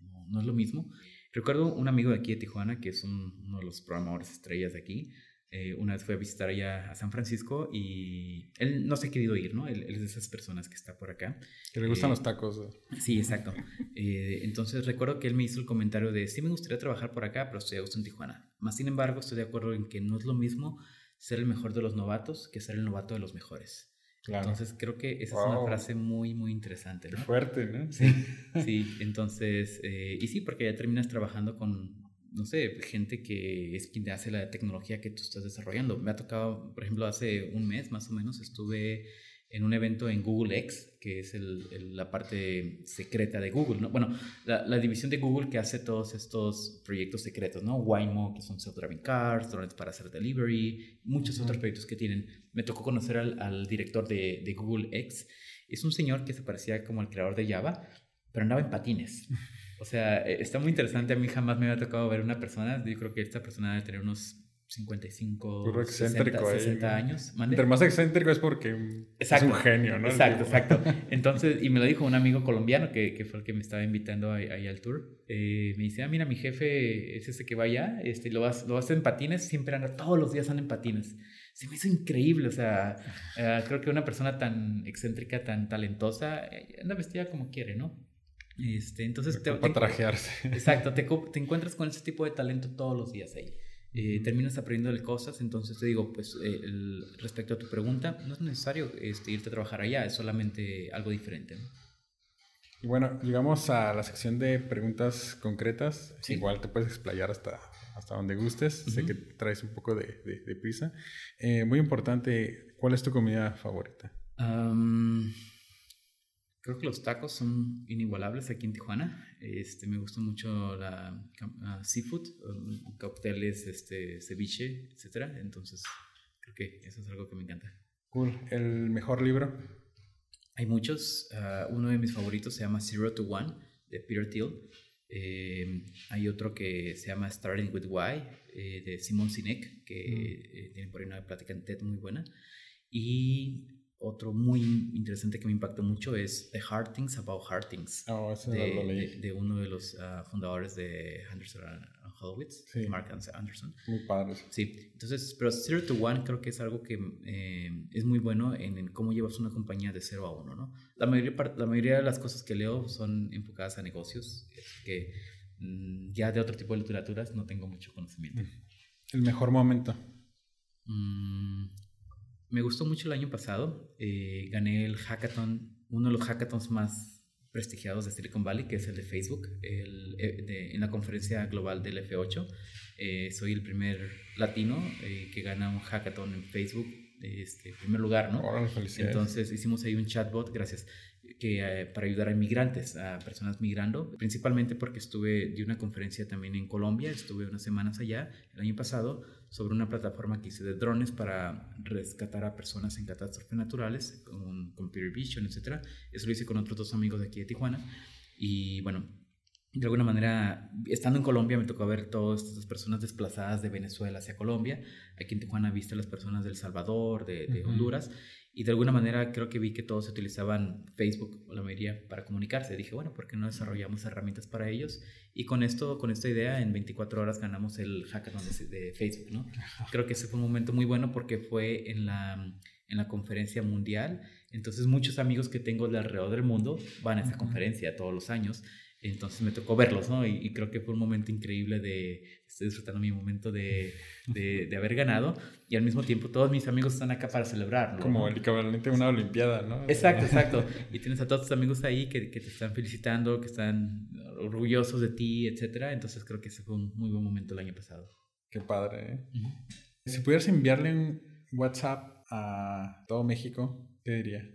No, 0.00 0.26
no, 0.30 0.40
es 0.40 0.46
lo 0.46 0.52
mismo. 0.52 0.90
Recuerdo 1.32 1.74
un 1.74 1.88
amigo 1.88 2.10
de 2.10 2.18
aquí 2.18 2.32
de 2.32 2.40
Tijuana, 2.40 2.80
que 2.80 2.90
es 2.90 3.02
uno 3.02 3.58
de 3.58 3.64
los 3.64 3.82
programadores 3.82 4.30
estrellas 4.30 4.72
de 4.72 4.78
aquí. 4.78 5.10
Eh, 5.50 5.74
una 5.74 5.92
vez 5.92 6.02
fue 6.02 6.16
a 6.16 6.18
visitar 6.18 6.48
allá 6.48 6.90
a 6.90 6.96
San 6.96 7.12
Francisco 7.12 7.70
y 7.72 8.50
él 8.58 8.88
no 8.88 8.96
se 8.96 9.06
ha 9.06 9.10
querido 9.12 9.36
ir, 9.36 9.54
¿no? 9.54 9.68
Él, 9.68 9.84
es 9.88 10.00
de 10.00 10.06
esas 10.06 10.28
personas 10.28 10.68
que 10.68 10.74
está 10.74 10.98
por 10.98 11.10
acá. 11.10 11.38
Que 11.72 11.80
le 11.80 11.86
gustan 11.86 12.08
eh, 12.08 12.12
los 12.12 12.22
tacos. 12.24 12.60
Sí, 12.98 13.18
exacto. 13.18 13.52
Eh, 13.94 14.40
entonces 14.42 14.84
recuerdo 14.86 15.20
que 15.20 15.28
él 15.28 15.34
me 15.34 15.44
hizo 15.44 15.60
el 15.60 15.66
comentario 15.66 16.10
de, 16.10 16.26
sí 16.26 16.42
me 16.42 16.48
gustaría 16.48 16.78
trabajar 16.78 17.14
por 17.14 17.24
acá, 17.24 17.46
pero 17.46 17.58
estoy 17.58 17.78
a 17.78 17.82
gusto 17.82 17.98
en 17.98 18.04
Tijuana. 18.04 18.52
Más 18.58 18.76
sin 18.76 18.88
embargo, 18.88 19.20
estoy 19.20 19.36
de 19.36 19.44
acuerdo 19.44 19.72
en 19.72 19.88
que 19.88 20.00
no 20.00 20.18
es 20.18 20.24
lo 20.24 20.34
mismo 20.34 20.80
ser 21.24 21.38
el 21.38 21.46
mejor 21.46 21.72
de 21.72 21.80
los 21.80 21.96
novatos 21.96 22.48
que 22.52 22.60
ser 22.60 22.76
el 22.76 22.84
novato 22.84 23.14
de 23.14 23.20
los 23.20 23.32
mejores. 23.32 23.90
Entonces 24.26 24.74
creo 24.78 24.98
que 24.98 25.22
esa 25.22 25.36
es 25.36 25.46
una 25.46 25.64
frase 25.64 25.94
muy, 25.94 26.34
muy 26.34 26.52
interesante. 26.52 27.10
¿no? 27.10 27.16
fuerte, 27.16 27.64
¿no? 27.64 27.90
Sí, 27.92 28.26
sí. 28.62 28.96
Entonces, 29.00 29.80
eh, 29.82 30.18
y 30.20 30.28
sí, 30.28 30.42
porque 30.42 30.64
ya 30.64 30.74
terminas 30.74 31.08
trabajando 31.08 31.56
con, 31.56 31.94
no 32.30 32.44
sé, 32.44 32.76
gente 32.82 33.22
que 33.22 33.74
es 33.74 33.86
quien 33.86 34.04
te 34.04 34.12
hace 34.12 34.30
la 34.30 34.50
tecnología 34.50 35.00
que 35.00 35.08
tú 35.08 35.22
estás 35.22 35.44
desarrollando. 35.44 35.96
Me 35.96 36.10
ha 36.10 36.16
tocado, 36.16 36.74
por 36.74 36.84
ejemplo, 36.84 37.06
hace 37.06 37.52
un 37.54 37.66
mes 37.68 37.90
más 37.90 38.10
o 38.10 38.12
menos 38.12 38.42
estuve 38.42 39.06
en 39.54 39.62
un 39.62 39.72
evento 39.72 40.08
en 40.08 40.20
Google 40.20 40.58
X, 40.58 40.96
que 41.00 41.20
es 41.20 41.32
el, 41.32 41.96
la 41.96 42.10
parte 42.10 42.80
secreta 42.86 43.38
de 43.38 43.52
Google, 43.52 43.80
¿no? 43.80 43.88
Bueno, 43.88 44.08
la, 44.46 44.66
la, 44.66 44.78
división 44.80 45.10
de 45.10 45.18
Google 45.18 45.48
que 45.48 45.58
hace 45.58 45.78
todos 45.78 46.12
estos 46.12 46.82
proyectos 46.84 47.22
secretos, 47.22 47.62
¿no? 47.62 47.76
Waymo, 47.76 48.34
que 48.34 48.42
son 48.42 48.58
self-driving 48.58 49.00
cars, 49.00 49.52
drones 49.52 49.72
para 49.74 49.90
hacer 49.90 50.10
delivery, 50.10 50.98
muchos 51.04 51.38
otros 51.38 51.58
proyectos 51.58 51.86
que 51.86 51.94
tienen. 51.94 52.26
Me 52.52 52.64
tocó 52.64 52.82
conocer 52.82 53.16
al, 53.16 53.40
al 53.40 53.66
director 53.66 54.08
de, 54.08 54.42
de, 54.44 54.54
Google 54.54 54.88
X. 54.90 55.28
Es 55.68 55.84
un 55.84 55.92
señor 55.92 56.24
que 56.24 56.32
se 56.32 56.42
parecía 56.42 56.82
como 56.82 57.00
el 57.00 57.08
creador 57.08 57.36
de 57.36 57.46
Java, 57.46 57.88
pero 58.32 58.42
andaba 58.42 58.60
en 58.60 58.70
patines. 58.70 59.28
O 59.80 59.84
sea, 59.84 60.18
eh, 60.18 60.40
está 60.40 60.60
muy 60.60 60.70
interesante. 60.70 61.12
A 61.12 61.16
mí 61.16 61.26
jamás 61.28 61.58
me 61.58 61.68
había 61.68 61.84
tocado 61.84 62.08
ver 62.08 62.20
una 62.20 62.38
persona. 62.38 62.82
Yo 62.86 62.96
creo 62.96 63.12
que 63.12 63.20
esta 63.20 63.42
persona 63.42 63.74
debe 63.74 63.84
tener 63.84 64.00
unos 64.00 64.43
55, 64.74 65.64
Puro 65.64 65.84
60, 65.84 66.06
excéntrico 66.18 66.48
ahí. 66.48 66.58
60 66.60 66.96
años. 66.96 67.32
¿Mande? 67.36 67.54
Entre 67.54 67.66
más 67.66 67.80
excéntrico 67.82 68.30
es 68.30 68.38
porque 68.38 69.04
Exacto. 69.18 69.46
es 69.46 69.52
un 69.52 69.56
genio, 69.58 69.98
¿no? 69.98 70.08
Exacto, 70.08 70.44
exacto. 70.44 70.80
Entonces, 71.10 71.62
y 71.62 71.70
me 71.70 71.78
lo 71.80 71.86
dijo 71.86 72.04
un 72.04 72.14
amigo 72.14 72.42
colombiano 72.44 72.90
que, 72.92 73.14
que 73.14 73.24
fue 73.24 73.40
el 73.40 73.44
que 73.44 73.52
me 73.52 73.60
estaba 73.60 73.82
invitando 73.82 74.32
ahí, 74.32 74.66
al 74.66 74.80
tour. 74.80 75.22
Eh, 75.28 75.74
me 75.76 75.84
dice, 75.84 76.02
ah, 76.02 76.08
mira, 76.08 76.24
mi 76.24 76.36
jefe 76.36 77.16
es 77.16 77.28
ese 77.28 77.46
que 77.46 77.54
va 77.54 77.64
allá, 77.64 78.00
este, 78.02 78.30
lo, 78.30 78.40
vas, 78.40 78.66
lo 78.66 78.76
hace 78.76 78.92
en 78.94 79.02
patines, 79.02 79.44
siempre 79.46 79.74
anda, 79.76 79.96
todos 79.96 80.18
los 80.18 80.32
días 80.32 80.50
anda 80.50 80.62
en 80.62 80.68
patines. 80.68 81.16
Se 81.54 81.68
me 81.68 81.76
hizo 81.76 81.86
increíble, 81.88 82.48
o 82.48 82.52
sea, 82.52 82.96
eh, 83.38 83.62
creo 83.66 83.80
que 83.80 83.88
una 83.90 84.04
persona 84.04 84.38
tan 84.38 84.84
excéntrica, 84.86 85.44
tan 85.44 85.68
talentosa, 85.68 86.44
eh, 86.46 86.76
anda 86.82 86.94
vestida 86.94 87.30
como 87.30 87.50
quiere, 87.50 87.76
¿no? 87.76 87.96
Este, 88.58 89.04
entonces, 89.04 89.42
te, 89.42 89.50
Para 89.52 89.72
te- 89.72 89.80
trajearse. 89.80 90.48
Exacto, 90.48 90.92
te, 90.94 91.02
te 91.32 91.38
encuentras 91.40 91.74
con 91.74 91.88
ese 91.88 92.00
tipo 92.02 92.24
de 92.24 92.30
talento 92.32 92.68
todos 92.76 92.96
los 92.96 93.12
días 93.12 93.34
ahí. 93.36 93.52
Eh, 93.96 94.20
terminas 94.24 94.58
aprendiendo 94.58 95.00
cosas, 95.04 95.40
entonces 95.40 95.78
te 95.78 95.86
digo, 95.86 96.12
pues 96.12 96.36
eh, 96.42 96.60
el- 96.64 97.04
respecto 97.18 97.54
a 97.54 97.58
tu 97.58 97.68
pregunta, 97.70 98.18
no 98.26 98.34
es 98.34 98.40
necesario 98.40 98.90
este, 99.00 99.30
irte 99.30 99.48
a 99.50 99.52
trabajar 99.52 99.80
allá, 99.82 100.04
es 100.04 100.14
solamente 100.14 100.90
algo 100.92 101.10
diferente. 101.10 101.54
¿no? 101.54 101.62
Y 102.82 102.86
bueno, 102.88 103.18
llegamos 103.22 103.70
a 103.70 103.94
la 103.94 104.02
sección 104.02 104.38
de 104.38 104.58
preguntas 104.58 105.36
concretas. 105.36 106.14
Sí. 106.22 106.34
Igual 106.34 106.60
te 106.60 106.68
puedes 106.68 106.88
explayar 106.88 107.30
hasta, 107.30 107.58
hasta 107.96 108.14
donde 108.16 108.34
gustes. 108.34 108.74
Sé 108.86 109.04
Ujú. 109.04 109.06
que 109.06 109.14
traes 109.14 109.62
un 109.62 109.72
poco 109.74 109.94
de, 109.94 110.20
de- 110.26 110.40
de 110.44 110.56
prisa. 110.56 110.92
Eh, 111.38 111.64
muy 111.64 111.78
importante, 111.78 112.74
¿cuál 112.76 112.92
es 112.94 113.02
tu 113.02 113.10
comida 113.10 113.52
favorita? 113.52 114.12
Am, 114.36 115.32
creo 116.64 116.78
que 116.78 116.86
los 116.86 117.02
tacos 117.02 117.32
son 117.32 117.84
inigualables 117.88 118.48
aquí 118.48 118.64
en 118.64 118.72
Tijuana. 118.72 119.36
Este, 119.38 119.86
me 119.86 119.98
gusta 119.98 120.18
mucho 120.22 120.76
la 120.76 121.30
ah, 121.60 121.84
seafood, 121.84 122.26
um, 122.42 122.96
cócteles, 122.96 123.66
este, 123.66 124.22
ceviche, 124.22 124.88
etcétera. 124.94 125.38
Entonces, 125.40 125.82
creo 126.40 126.54
que 126.54 126.80
eso 126.82 127.02
es 127.02 127.08
algo 127.10 127.28
que 127.28 127.36
me 127.36 127.42
encanta. 127.42 127.70
Cool. 128.08 128.32
¿El 128.50 128.88
mejor 128.88 129.20
libro? 129.20 129.52
Hay 130.54 130.64
muchos. 130.64 131.28
ah, 131.34 131.66
uno 131.70 131.90
de 131.90 131.98
mis 131.98 132.14
favoritos 132.14 132.54
se 132.54 132.62
llama 132.62 132.80
Zero 132.80 133.12
to 133.12 133.24
One 133.24 133.52
de 133.90 134.00
Peter 134.00 134.30
Thiel. 134.30 134.48
Eh, 135.10 135.84
hay 136.08 136.28
otro 136.28 136.54
que 136.54 136.96
se 136.96 137.08
llama 137.08 137.28
Starting 137.28 137.74
with 137.74 137.84
Why 137.86 138.22
eh, 138.54 138.82
de 138.86 138.98
Simon 139.00 139.28
Sinek, 139.28 139.84
que 139.84 140.00
eh, 140.00 140.70
tiene 140.72 140.90
por 140.90 141.02
ahí 141.02 141.06
una 141.06 141.26
plática 141.26 141.52
en 141.52 141.62
TED 141.62 141.82
muy 141.82 141.98
buena. 141.98 142.24
Y 142.90 143.73
otro 143.98 144.32
muy 144.32 144.60
interesante 144.94 145.38
que 145.40 145.46
me 145.46 145.52
impactó 145.52 145.82
mucho 145.82 146.14
es 146.16 146.50
The 146.50 146.60
Hard 146.68 146.92
Things 146.92 147.16
About 147.18 147.42
Hard 147.50 147.68
Things. 147.68 148.04
Oh, 148.08 148.32
ese 148.32 148.50
De, 148.50 148.74
lo 148.74 148.82
leí. 148.84 149.06
de- 149.06 149.16
de 149.20 149.32
uno 149.32 149.56
de 149.56 149.68
los 149.68 149.96
ah, 150.00 150.24
fundadores 150.30 150.74
de 150.76 151.22
Anderson 151.30 151.62
and 151.64 151.84
Horowitz, 152.20 152.64
Sí. 152.72 152.86
Mark 152.88 153.08
Anderson. 153.10 153.74
Muy 153.88 154.00
padre. 154.06 154.34
Sí, 154.50 154.90
entonces, 154.92 155.34
pero 155.38 155.50
Zero 155.50 155.82
to 155.84 155.94
One 155.94 156.22
creo 156.24 156.40
que 156.40 156.50
es 156.50 156.60
algo 156.60 156.82
que 156.82 156.98
eh, 157.24 157.70
es 157.92 158.04
muy 158.04 158.18
bueno 158.18 158.54
en, 158.54 158.78
en 158.78 158.88
cómo 158.88 159.12
llevas 159.12 159.38
una 159.38 159.50
compañía 159.50 159.92
de 159.92 160.00
0 160.00 160.26
a 160.26 160.42
1, 160.42 160.54
¿no? 160.54 160.72
La 160.96 161.06
mayoría, 161.06 161.34
la 161.56 161.66
mayoría 161.66 161.96
de 161.96 162.02
las 162.02 162.18
cosas 162.18 162.42
que 162.42 162.54
leo 162.54 162.88
son 162.88 163.32
enfocadas 163.32 163.78
a 163.78 163.82
negocios, 163.82 164.48
que 164.84 165.12
mm, 165.58 166.12
ya 166.12 166.30
de 166.32 166.40
otro 166.40 166.56
tipo 166.56 166.74
de 166.74 166.80
literaturas 166.80 167.34
no 167.34 167.46
tengo 167.46 167.66
mucho 167.68 167.92
conocimiento. 167.92 168.40
El 169.12 169.22
mejor 169.22 169.50
momento. 169.50 169.94
Mm, 170.86 171.66
me 172.54 172.62
gustó 172.62 172.84
mucho 172.86 173.08
el 173.08 173.12
año 173.18 173.28
pasado, 173.30 173.94
eh, 173.98 174.48
gané 174.50 174.86
el 174.86 174.96
hackathon, 174.96 175.76
uno 175.90 176.08
de 176.08 176.12
los 176.12 176.22
hackathons 176.26 176.70
más 176.70 177.26
prestigiados 177.50 178.04
de 178.04 178.10
Silicon 178.10 178.42
Valley, 178.44 178.66
que 178.66 178.76
es 178.76 178.88
el 178.88 178.96
de 178.96 179.02
Facebook, 179.02 179.42
el, 179.62 180.16
eh, 180.18 180.42
de- 180.46 180.70
en 180.74 180.80
la 180.80 180.90
conferencia 180.90 181.46
global 181.46 181.82
del 181.82 181.98
F8. 181.98 182.46
Eh, 182.98 183.30
soy 183.32 183.52
el 183.52 183.62
primer 183.62 184.10
latino 184.38 184.76
eh, 185.02 185.30
que 185.32 185.42
gana 185.42 185.68
un 185.70 185.80
hackathon 185.80 186.32
en 186.34 186.44
Facebook, 186.44 186.86
este, 187.20 187.70
en 187.70 187.76
primer 187.76 188.00
lugar, 188.00 188.32
¿no? 188.32 188.40
Felicidades. 188.68 189.14
Entonces 189.14 189.52
hicimos 189.52 189.84
ahí 189.84 189.94
un 189.94 190.06
chatbot, 190.06 190.52
gracias, 190.52 190.86
que, 191.40 191.90
para 191.94 192.06
ayudar 192.06 192.28
a 192.28 192.32
inmigrantes, 192.32 192.96
a 192.96 193.18
personas 193.20 193.60
migrando, 193.60 194.16
principalmente 194.18 194.74
porque 194.74 194.98
estuve 194.98 195.46
de 195.56 195.62
una 195.64 195.78
conferencia 195.78 196.26
también 196.28 196.54
en 196.54 196.68
Colombia, 196.68 197.10
estuve 197.10 197.46
unas 197.46 197.62
semanas 197.62 197.98
allá 198.00 198.30
el 198.54 198.60
año 198.60 198.76
pasado 198.76 199.22
sobre 199.54 199.72
una 199.72 199.88
plataforma 199.88 200.42
que 200.42 200.48
hice 200.48 200.64
de 200.64 200.74
drones 200.74 201.12
para 201.12 201.70
rescatar 201.84 202.42
a 202.42 202.56
personas 202.56 202.98
en 202.98 203.06
catástrofes 203.06 203.56
naturales 203.56 204.20
con 204.24 204.72
computer 204.72 205.12
vision, 205.12 205.46
etc. 205.46 205.80
Eso 206.10 206.26
lo 206.26 206.32
hice 206.32 206.44
con 206.44 206.56
otros 206.56 206.76
dos 206.76 206.92
amigos 206.92 207.20
de 207.20 207.28
aquí 207.28 207.38
de 207.38 207.46
Tijuana 207.46 207.78
y 208.36 208.80
bueno, 208.80 209.06
de 209.74 209.86
alguna 209.86 210.04
manera, 210.04 210.70
estando 210.86 211.18
en 211.18 211.24
Colombia, 211.24 211.58
me 211.58 211.64
tocó 211.64 211.84
ver 211.86 212.08
todas 212.08 212.44
estas 212.44 212.64
personas 212.64 213.00
desplazadas 213.00 213.60
de 213.60 213.68
Venezuela 213.68 214.18
hacia 214.18 214.36
Colombia. 214.36 214.80
Aquí 215.20 215.34
en 215.34 215.40
Tijuana 215.40 215.70
viste 215.72 215.94
a 215.94 215.96
las 215.96 216.06
personas 216.06 216.44
del 216.44 216.54
Salvador, 216.54 217.26
de. 217.26 217.64
Honduras, 217.66 218.10
y 218.56 218.62
de 218.62 218.70
alguna 218.70 218.92
manera 218.92 219.32
creo 219.32 219.48
que 219.48 219.58
vi 219.58 219.72
que 219.72 219.82
todos 219.82 220.08
utilizaban 220.08 220.86
Facebook, 220.94 221.42
o 221.48 221.54
la 221.54 221.62
mayoría, 221.62 222.06
para 222.08 222.24
comunicarse. 222.24 222.76
Dije, 222.76 222.94
bueno, 222.94 223.12
¿por 223.12 223.26
qué 223.26 223.36
no 223.36 223.46
desarrollamos 223.46 224.04
herramientas 224.04 224.46
para 224.46 224.70
ellos? 224.70 225.02
Y 225.34 225.44
con 225.44 225.64
esto, 225.64 225.98
con 225.98 226.12
esta 226.12 226.28
idea, 226.28 226.60
en 226.60 226.72
24 226.72 227.20
horas 227.20 227.40
ganamos 227.40 227.80
el 227.80 228.04
hackathon 228.04 228.42
de, 228.44 228.66
de 228.66 228.92
Facebook, 228.92 229.32
¿no? 229.32 229.44
Creo 229.90 230.06
que 230.06 230.12
ese 230.12 230.28
fue 230.28 230.38
un 230.38 230.46
momento 230.46 230.72
muy 230.72 230.84
bueno 230.84 231.10
porque 231.10 231.38
fue 231.38 231.90
en 231.90 232.06
la, 232.06 232.34
en 232.86 232.96
la 232.96 233.08
conferencia 233.08 233.60
mundial. 233.62 234.22
Entonces, 234.52 234.86
muchos 234.86 235.18
amigos 235.18 235.48
que 235.48 235.58
tengo 235.58 235.88
de 235.88 235.98
alrededor 235.98 236.30
del 236.30 236.44
mundo 236.44 236.78
van 237.02 237.18
a 237.18 237.22
esa 237.22 237.36
conferencia 237.36 237.96
todos 237.96 238.14
los 238.14 238.30
años. 238.30 238.62
Entonces 239.10 239.42
me 239.42 239.50
tocó 239.50 239.76
verlos, 239.76 240.08
¿no? 240.08 240.26
Y, 240.26 240.38
y 240.38 240.52
creo 240.54 240.70
que 240.70 240.80
fue 240.80 240.94
un 240.94 241.00
momento 241.00 241.30
increíble 241.30 241.78
de, 241.78 242.22
estoy 242.48 242.68
disfrutando 242.68 243.00
mi 243.00 243.12
momento 243.12 243.52
de, 243.52 243.92
de, 244.26 244.66
de 244.66 244.76
haber 244.76 244.94
ganado 244.94 245.34
y 245.68 245.76
al 245.76 245.82
mismo 245.82 246.02
tiempo 246.02 246.30
todos 246.30 246.50
mis 246.50 246.66
amigos 246.68 246.94
están 246.94 247.10
acá 247.10 247.28
para 247.28 247.44
celebrarlo. 247.44 248.00
Como 248.00 248.20
¿no? 248.20 248.28
el 248.28 248.38
equivalente 248.38 248.88
a 248.88 248.92
una 248.92 249.08
olimpiada, 249.08 249.60
¿no? 249.62 249.84
Exacto, 249.84 250.24
exacto. 250.24 250.64
Y 250.92 250.98
tienes 251.00 251.20
a 251.20 251.28
todos 251.28 251.42
tus 251.42 251.52
amigos 251.52 251.84
ahí 251.84 252.08
que, 252.08 252.30
que 252.30 252.40
te 252.40 252.48
están 252.48 252.74
felicitando, 252.74 253.40
que 253.40 253.48
están 253.48 254.08
orgullosos 254.38 255.00
de 255.00 255.08
ti, 255.08 255.48
etcétera. 255.48 255.92
Entonces 255.92 256.24
creo 256.24 256.40
que 256.40 256.48
ese 256.48 256.62
fue 256.62 256.74
un 256.74 256.92
muy 256.96 257.10
buen 257.10 257.22
momento 257.22 257.54
el 257.54 257.60
año 257.60 257.74
pasado. 257.74 258.08
Qué 258.50 258.60
padre, 258.60 259.12
¿eh? 259.12 259.28
Si 260.06 260.20
pudieras 260.20 260.48
enviarle 260.48 260.94
un 260.94 261.20
WhatsApp 261.52 262.24
a 262.30 263.04
todo 263.08 263.24
México, 263.24 263.86
¿qué 264.04 264.12
diría? 264.12 264.48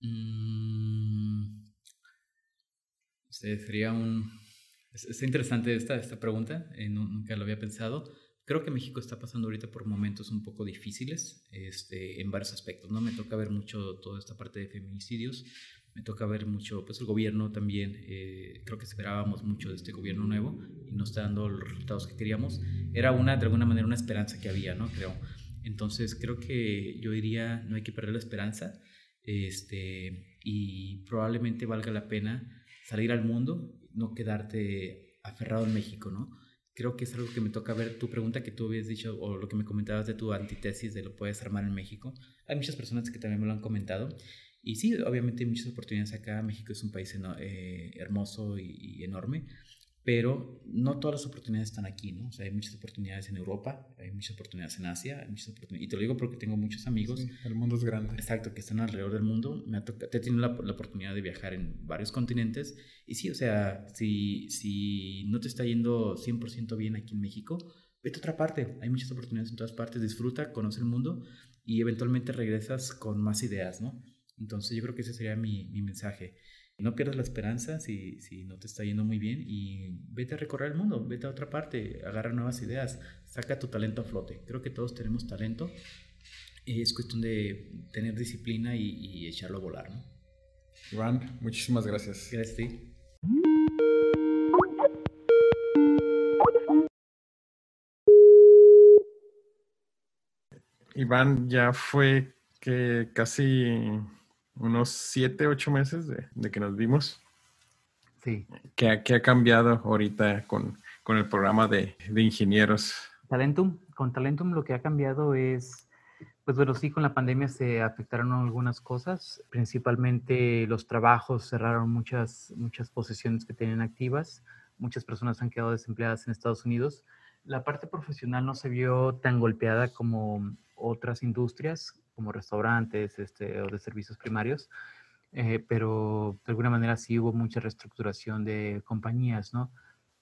Mm, 0.00 1.59
sería 3.40 3.92
un... 3.92 4.30
Es, 4.92 5.04
es 5.04 5.22
interesante 5.22 5.74
esta, 5.74 5.96
esta 5.96 6.18
pregunta, 6.18 6.70
eh, 6.76 6.88
nu- 6.88 7.08
nunca 7.08 7.36
lo 7.36 7.42
había 7.44 7.58
pensado. 7.58 8.04
Creo 8.44 8.64
que 8.64 8.70
México 8.70 8.98
está 8.98 9.18
pasando 9.18 9.46
ahorita 9.46 9.70
por 9.70 9.86
momentos 9.86 10.30
un 10.30 10.42
poco 10.42 10.64
difíciles 10.64 11.46
este, 11.52 12.20
en 12.20 12.30
varios 12.30 12.52
aspectos, 12.52 12.90
¿no? 12.90 13.00
Me 13.00 13.12
toca 13.12 13.36
ver 13.36 13.50
mucho 13.50 14.00
toda 14.00 14.18
esta 14.18 14.36
parte 14.36 14.58
de 14.58 14.66
feminicidios, 14.66 15.44
me 15.94 16.02
toca 16.02 16.26
ver 16.26 16.46
mucho, 16.46 16.84
pues 16.84 16.98
el 17.00 17.06
gobierno 17.06 17.52
también, 17.52 17.96
eh, 17.96 18.62
creo 18.64 18.78
que 18.78 18.84
esperábamos 18.84 19.44
mucho 19.44 19.68
de 19.68 19.76
este 19.76 19.92
gobierno 19.92 20.24
nuevo 20.24 20.60
y 20.88 20.92
no 20.92 21.04
está 21.04 21.22
dando 21.22 21.48
los 21.48 21.68
resultados 21.68 22.06
que 22.08 22.16
queríamos. 22.16 22.60
Era 22.92 23.12
una, 23.12 23.36
de 23.36 23.44
alguna 23.44 23.66
manera, 23.66 23.86
una 23.86 23.94
esperanza 23.94 24.40
que 24.40 24.48
había, 24.48 24.74
¿no? 24.74 24.88
Creo. 24.90 25.14
Entonces 25.62 26.16
creo 26.16 26.40
que 26.40 26.98
yo 27.00 27.12
diría, 27.12 27.62
no 27.68 27.76
hay 27.76 27.82
que 27.82 27.92
perder 27.92 28.12
la 28.12 28.18
esperanza 28.18 28.80
este, 29.22 30.38
y 30.42 31.04
probablemente 31.04 31.66
valga 31.66 31.92
la 31.92 32.08
pena 32.08 32.59
salir 32.90 33.12
al 33.12 33.24
mundo, 33.24 33.72
no 33.94 34.14
quedarte 34.14 35.20
aferrado 35.22 35.64
en 35.64 35.72
México, 35.72 36.10
¿no? 36.10 36.36
Creo 36.74 36.96
que 36.96 37.04
es 37.04 37.14
algo 37.14 37.28
que 37.32 37.40
me 37.40 37.50
toca 37.50 37.72
ver. 37.72 38.00
Tu 38.00 38.10
pregunta 38.10 38.42
que 38.42 38.50
tú 38.50 38.66
habías 38.66 38.88
dicho, 38.88 39.16
o 39.20 39.36
lo 39.36 39.46
que 39.48 39.54
me 39.54 39.64
comentabas 39.64 40.08
de 40.08 40.14
tu 40.14 40.32
antítesis 40.32 40.92
de 40.92 41.04
lo 41.04 41.14
puedes 41.14 41.40
armar 41.40 41.62
en 41.62 41.72
México, 41.72 42.12
hay 42.48 42.56
muchas 42.56 42.74
personas 42.74 43.08
que 43.08 43.20
también 43.20 43.40
me 43.40 43.46
lo 43.46 43.52
han 43.52 43.60
comentado. 43.60 44.08
Y 44.60 44.74
sí, 44.74 44.94
obviamente 44.94 45.44
hay 45.44 45.50
muchas 45.50 45.68
oportunidades 45.68 46.14
acá. 46.14 46.42
México 46.42 46.72
es 46.72 46.82
un 46.82 46.90
país 46.90 47.16
eh, 47.38 47.92
hermoso 47.94 48.58
y 48.58 49.04
enorme, 49.04 49.46
pero 50.02 50.62
no 50.66 50.98
todas 50.98 51.20
las 51.20 51.26
oportunidades 51.26 51.70
están 51.70 51.84
aquí, 51.86 52.12
¿no? 52.12 52.28
O 52.28 52.32
sea, 52.32 52.46
hay 52.46 52.52
muchas 52.52 52.74
oportunidades 52.74 53.28
en 53.28 53.36
Europa, 53.36 53.86
hay 53.98 54.10
muchas 54.12 54.32
oportunidades 54.34 54.78
en 54.78 54.86
Asia, 54.86 55.20
hay 55.20 55.28
muchas 55.28 55.48
oportunidades. 55.48 55.84
Y 55.86 55.88
te 55.88 55.96
lo 55.96 56.00
digo 56.02 56.16
porque 56.16 56.36
tengo 56.36 56.56
muchos 56.56 56.86
amigos 56.86 57.20
Sí, 57.20 57.30
el 57.44 57.54
mundo 57.54 57.76
es 57.76 57.84
grande. 57.84 58.14
Exacto, 58.14 58.54
que 58.54 58.60
están 58.60 58.80
alrededor 58.80 59.12
del 59.12 59.22
mundo. 59.22 59.62
Me 59.66 59.76
ha 59.78 59.84
toca- 59.84 60.06
he 60.06 60.20
tenido 60.20 60.40
la, 60.40 60.48
la 60.62 60.72
oportunidad 60.72 61.14
de 61.14 61.20
viajar 61.20 61.52
en 61.54 61.86
varios 61.86 62.12
continentes. 62.12 62.76
Y 63.06 63.14
sí, 63.16 63.28
o 63.30 63.34
sea, 63.34 63.86
si, 63.94 64.48
si 64.48 65.24
no 65.28 65.38
te 65.40 65.48
está 65.48 65.64
yendo 65.64 66.16
100% 66.16 66.76
bien 66.76 66.96
aquí 66.96 67.14
en 67.14 67.20
México, 67.20 67.58
vete 68.02 68.16
a 68.16 68.20
otra 68.20 68.36
parte. 68.36 68.78
Hay 68.80 68.88
muchas 68.88 69.10
oportunidades 69.12 69.50
en 69.50 69.56
todas 69.56 69.72
partes. 69.72 70.00
Disfruta, 70.00 70.52
conoce 70.52 70.80
el 70.80 70.86
mundo 70.86 71.22
y 71.64 71.80
eventualmente 71.82 72.32
regresas 72.32 72.92
con 72.94 73.20
más 73.20 73.42
ideas, 73.42 73.80
¿no? 73.82 74.02
Entonces 74.38 74.74
yo 74.76 74.82
creo 74.82 74.94
que 74.94 75.02
ese 75.02 75.12
sería 75.12 75.36
mi, 75.36 75.66
mi 75.68 75.82
mensaje. 75.82 76.36
No 76.80 76.94
pierdas 76.94 77.16
la 77.16 77.22
esperanza 77.22 77.78
si, 77.78 78.20
si 78.20 78.44
no 78.44 78.58
te 78.58 78.66
está 78.66 78.84
yendo 78.84 79.04
muy 79.04 79.18
bien 79.18 79.44
y 79.46 79.98
vete 80.12 80.34
a 80.34 80.38
recorrer 80.38 80.72
el 80.72 80.78
mundo, 80.78 81.06
vete 81.06 81.26
a 81.26 81.30
otra 81.30 81.50
parte, 81.50 82.00
agarra 82.06 82.32
nuevas 82.32 82.62
ideas, 82.62 82.98
saca 83.26 83.58
tu 83.58 83.68
talento 83.68 84.02
a 84.02 84.04
flote. 84.04 84.42
Creo 84.46 84.62
que 84.62 84.70
todos 84.70 84.94
tenemos 84.94 85.26
talento. 85.26 85.70
Es 86.64 86.92
cuestión 86.94 87.20
de 87.20 87.72
tener 87.92 88.14
disciplina 88.14 88.76
y, 88.76 89.26
echarlo 89.26 89.58
a 89.58 89.60
volar, 89.60 89.90
¿no? 89.90 90.02
Muchísimas 91.40 91.86
gracias. 91.86 92.28
Gracias 92.32 92.54
a 92.54 92.56
ti. 92.56 92.90
Iván 100.94 101.48
ya 101.48 101.72
fue 101.72 102.34
que 102.60 103.10
casi 103.14 103.64
unos 104.60 104.90
siete, 104.90 105.46
ocho 105.46 105.70
meses 105.70 106.06
de, 106.06 106.50
que 106.50 106.60
nos 106.60 106.76
vimos. 106.76 107.20
Sí. 108.22 108.46
¿Qué, 108.76 108.90
ha 108.90 109.22
cambiado 109.22 109.80
ahorita 109.84 110.46
con, 110.46 110.78
el 111.08 111.28
programa 111.28 111.66
de, 111.66 111.96
de, 112.08 112.22
ingenieros? 112.22 112.94
Talentum, 113.28 113.78
con 113.96 114.12
Talentum 114.12 114.52
lo 114.52 114.62
que 114.62 114.74
ha 114.74 114.82
cambiado 114.82 115.34
es, 115.34 115.88
pues 116.44 116.56
bueno, 116.56 116.74
sí, 116.74 116.90
con 116.90 117.02
la 117.02 117.14
pandemia 117.14 117.48
se 117.48 117.82
afectaron 117.82 118.32
algunas 118.32 118.80
cosas, 118.80 119.42
principalmente 119.48 120.66
los 120.66 120.86
trabajos, 120.86 121.48
cerraron 121.48 121.90
muchas, 121.90 122.52
muchas 122.56 122.90
posiciones 122.90 123.44
que 123.44 123.54
tenían 123.54 123.80
activas, 123.80 124.44
muchas 124.78 125.04
personas 125.04 125.40
han 125.40 125.50
quedado 125.50 125.72
desempleadas 125.72 126.26
en 126.26 126.32
Estados 126.32 126.64
Unidos. 126.64 127.04
La 127.44 127.64
parte 127.64 127.86
profesional 127.86 128.44
no 128.44 128.54
se 128.54 128.68
vio 128.68 129.14
tan 129.14 129.40
golpeada 129.40 129.92
como 129.92 130.54
otras 130.74 131.22
industrias, 131.22 131.94
como 132.20 132.32
restaurantes 132.32 133.18
este, 133.18 133.62
o 133.62 133.66
de 133.66 133.78
servicios 133.78 134.18
primarios, 134.18 134.68
eh, 135.32 135.64
pero 135.66 136.38
de 136.44 136.50
alguna 136.50 136.68
manera 136.68 136.98
sí 136.98 137.18
hubo 137.18 137.32
mucha 137.32 137.60
reestructuración 137.60 138.44
de 138.44 138.82
compañías, 138.84 139.54
¿no? 139.54 139.70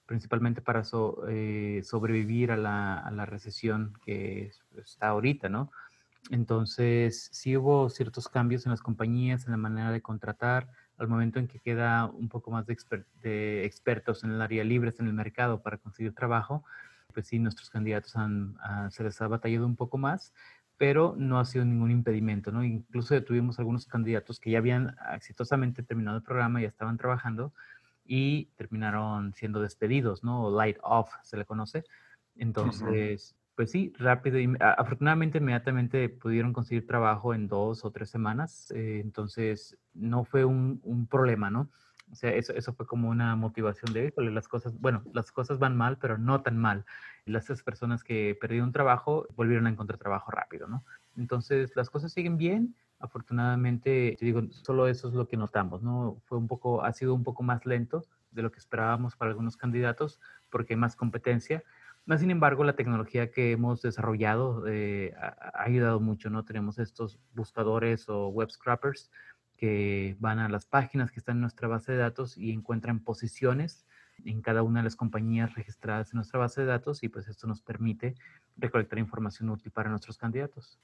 Principalmente 0.07 0.63
para 0.63 0.85
eh, 1.29 1.81
sobrevivir 1.83 2.53
a 2.53 2.57
la, 2.57 3.01
a 3.01 3.11
la, 3.11 3.27
recesión 3.27 3.95
que 4.05 4.53
está 4.77 5.09
ahorita, 5.09 5.49
¿no? 5.49 5.73
Entonces, 6.31 7.31
sí 7.33 7.57
hubo 7.57 7.91
ciertos 7.91 8.29
cambios 8.29 8.65
en 8.65 8.71
las 8.71 8.81
compañías, 8.81 9.47
en 9.47 9.51
la 9.51 9.57
manera 9.57 9.91
de 9.91 10.01
contratar, 10.01 10.69
al 10.99 11.09
momento 11.09 11.41
en 11.41 11.49
que 11.49 11.59
queda 11.59 12.07
un 12.07 12.29
poco 12.29 12.53
más 12.53 12.65
de, 12.67 12.77
de 13.23 13.65
expertos 13.65 14.23
en 14.23 14.31
el 14.31 14.41
área 14.41 14.63
libres 14.63 15.01
en 15.01 15.09
el 15.09 15.15
mercado 15.15 15.63
para 15.63 15.79
conseguir 15.79 16.15
trabajo, 16.15 16.65
pues 17.13 17.27
sí, 17.27 17.39
nuestros 17.39 17.71
candidatos 17.71 18.15
han, 18.15 18.57
ah, 18.61 18.89
se 18.91 19.03
les 19.03 19.21
ha 19.21 19.27
batallado 19.27 19.67
un 19.67 19.77
poco 19.77 19.99
más, 19.99 20.33
pero 20.79 21.15
no 21.19 21.41
ha 21.41 21.45
sido 21.45 21.65
ningún 21.65 21.91
impedimento, 21.91 22.53
¿no? 22.53 22.65
Incluso 22.65 23.21
tuvimos 23.25 23.59
algunos 23.59 23.87
candidatos 23.87 24.39
que 24.39 24.53
ya 24.53 24.59
habían 24.59 24.97
exitosamente 25.13 25.83
terminado 25.83 26.17
el 26.17 26.23
programa, 26.23 26.63
ya 26.63 26.69
estaban 26.69 26.97
trabajando 26.97 27.53
y 28.05 28.47
terminaron 28.57 29.35
siendo 29.35 29.61
despedidos, 29.61 30.23
¿no? 30.23 30.51
Light 30.51 30.79
off 30.83 31.11
se 31.25 31.37
le 31.37 31.45
conoce. 31.45 31.85
Entonces, 32.37 33.35
pues 33.57 33.73
sí, 33.73 33.93
rápido. 33.99 34.39
Y, 34.39 34.55
afortunadamente, 34.61 35.39
inmediatamente 35.39 36.09
pudieron 36.09 36.53
conseguir 36.53 36.87
trabajo 36.87 37.35
en 37.35 37.49
dos 37.49 37.85
o 37.85 37.91
tres 37.91 38.09
semanas. 38.09 38.71
Eh, 38.71 39.01
entonces, 39.03 39.77
no 39.95 40.25
fue 40.25 40.45
un, 40.45 40.81
un 40.85 41.09
problema, 41.09 41.51
¿no? 41.51 41.69
O 42.11 42.15
sea, 42.15 42.31
eso, 42.31 42.53
eso 42.55 42.73
fue 42.73 42.87
como 42.87 43.09
una 43.09 43.37
motivación 43.37 43.93
de, 43.93 44.13
las 44.17 44.49
cosas, 44.49 44.79
bueno, 44.81 45.03
las 45.13 45.31
cosas 45.33 45.59
van 45.59 45.77
mal, 45.77 45.99
pero 45.99 46.19
no 46.19 46.41
tan 46.43 46.57
mal. 46.57 46.85
Las 47.29 47.63
personas 47.63 48.03
que 48.03 48.37
perdieron 48.41 48.73
trabajo 48.73 49.27
volvieron 49.37 49.67
a 49.67 49.71
encontrar 49.71 49.99
trabajo 49.99 50.31
rápido, 50.31 50.67
¿no? 50.67 50.85
Entonces, 51.17 51.75
las 51.77 51.91
cosas 51.91 52.13
siguen 52.13 52.37
bien. 52.37 52.75
Afortunadamente, 52.99 54.17
te 54.19 54.25
digo, 54.25 54.43
solo 54.51 54.89
eso 54.89 55.09
es 55.09 55.15
lo 55.15 55.29
que 55.29 55.37
notamos, 55.37 55.83
¿no? 55.83 56.21
Fue 56.25 56.39
un 56.39 56.49
poco, 56.49 56.83
ha 56.83 56.93
sido 56.93 57.15
un 57.15 57.25
poco 57.25 57.43
más 57.43 57.65
lento 57.67 58.05
de 58.31 58.43
lo 58.43 58.51
que 58.51 58.59
esperábamos 58.59 59.17
para 59.17 59.31
algunos 59.31 59.57
candidatos 59.57 60.21
porque 60.51 60.75
hay 60.75 60.79
más 60.81 60.97
competencia. 60.97 61.63
Más 62.07 62.21
sin 62.21 62.31
embargo, 62.31 62.65
la 62.65 62.75
tecnología 62.75 63.31
que 63.31 63.53
hemos 63.53 63.83
desarrollado 63.83 64.67
eh, 64.67 65.15
ha, 65.21 65.63
ayudado 65.63 66.01
mucho, 66.01 66.31
¿no? 66.31 66.45
Tenemos 66.45 66.79
estos 66.79 67.19
buscadores 67.35 68.09
o 68.09 68.29
web 68.29 68.51
scrappers 68.51 69.11
que 69.57 70.17
van 70.21 70.39
a 70.39 70.49
las 70.49 70.65
páginas 70.65 71.11
que 71.11 71.19
están 71.19 71.37
en 71.37 71.43
nuestra 71.43 71.69
base 71.69 71.93
de 71.93 71.99
datos 71.99 72.39
y 72.39 72.53
encuentran 72.53 73.01
posiciones 73.01 73.85
en 74.25 74.43
cada 74.43 74.63
una 74.63 74.81
de 74.81 74.85
las 74.85 74.97
compañías 74.97 75.55
registradas 75.55 76.13
en 76.13 76.17
nuestra 76.17 76.39
base 76.39 76.63
de 76.63 76.67
datos 76.67 77.03
y 77.03 77.09
pues 77.09 77.29
esto 77.29 77.47
nos 77.47 77.63
permite 77.63 78.15
recolectar 78.57 78.99
información 78.99 79.51
útil 79.51 79.73
para 79.73 79.91
nuestros 79.91 80.19
candidatos. 80.19 80.79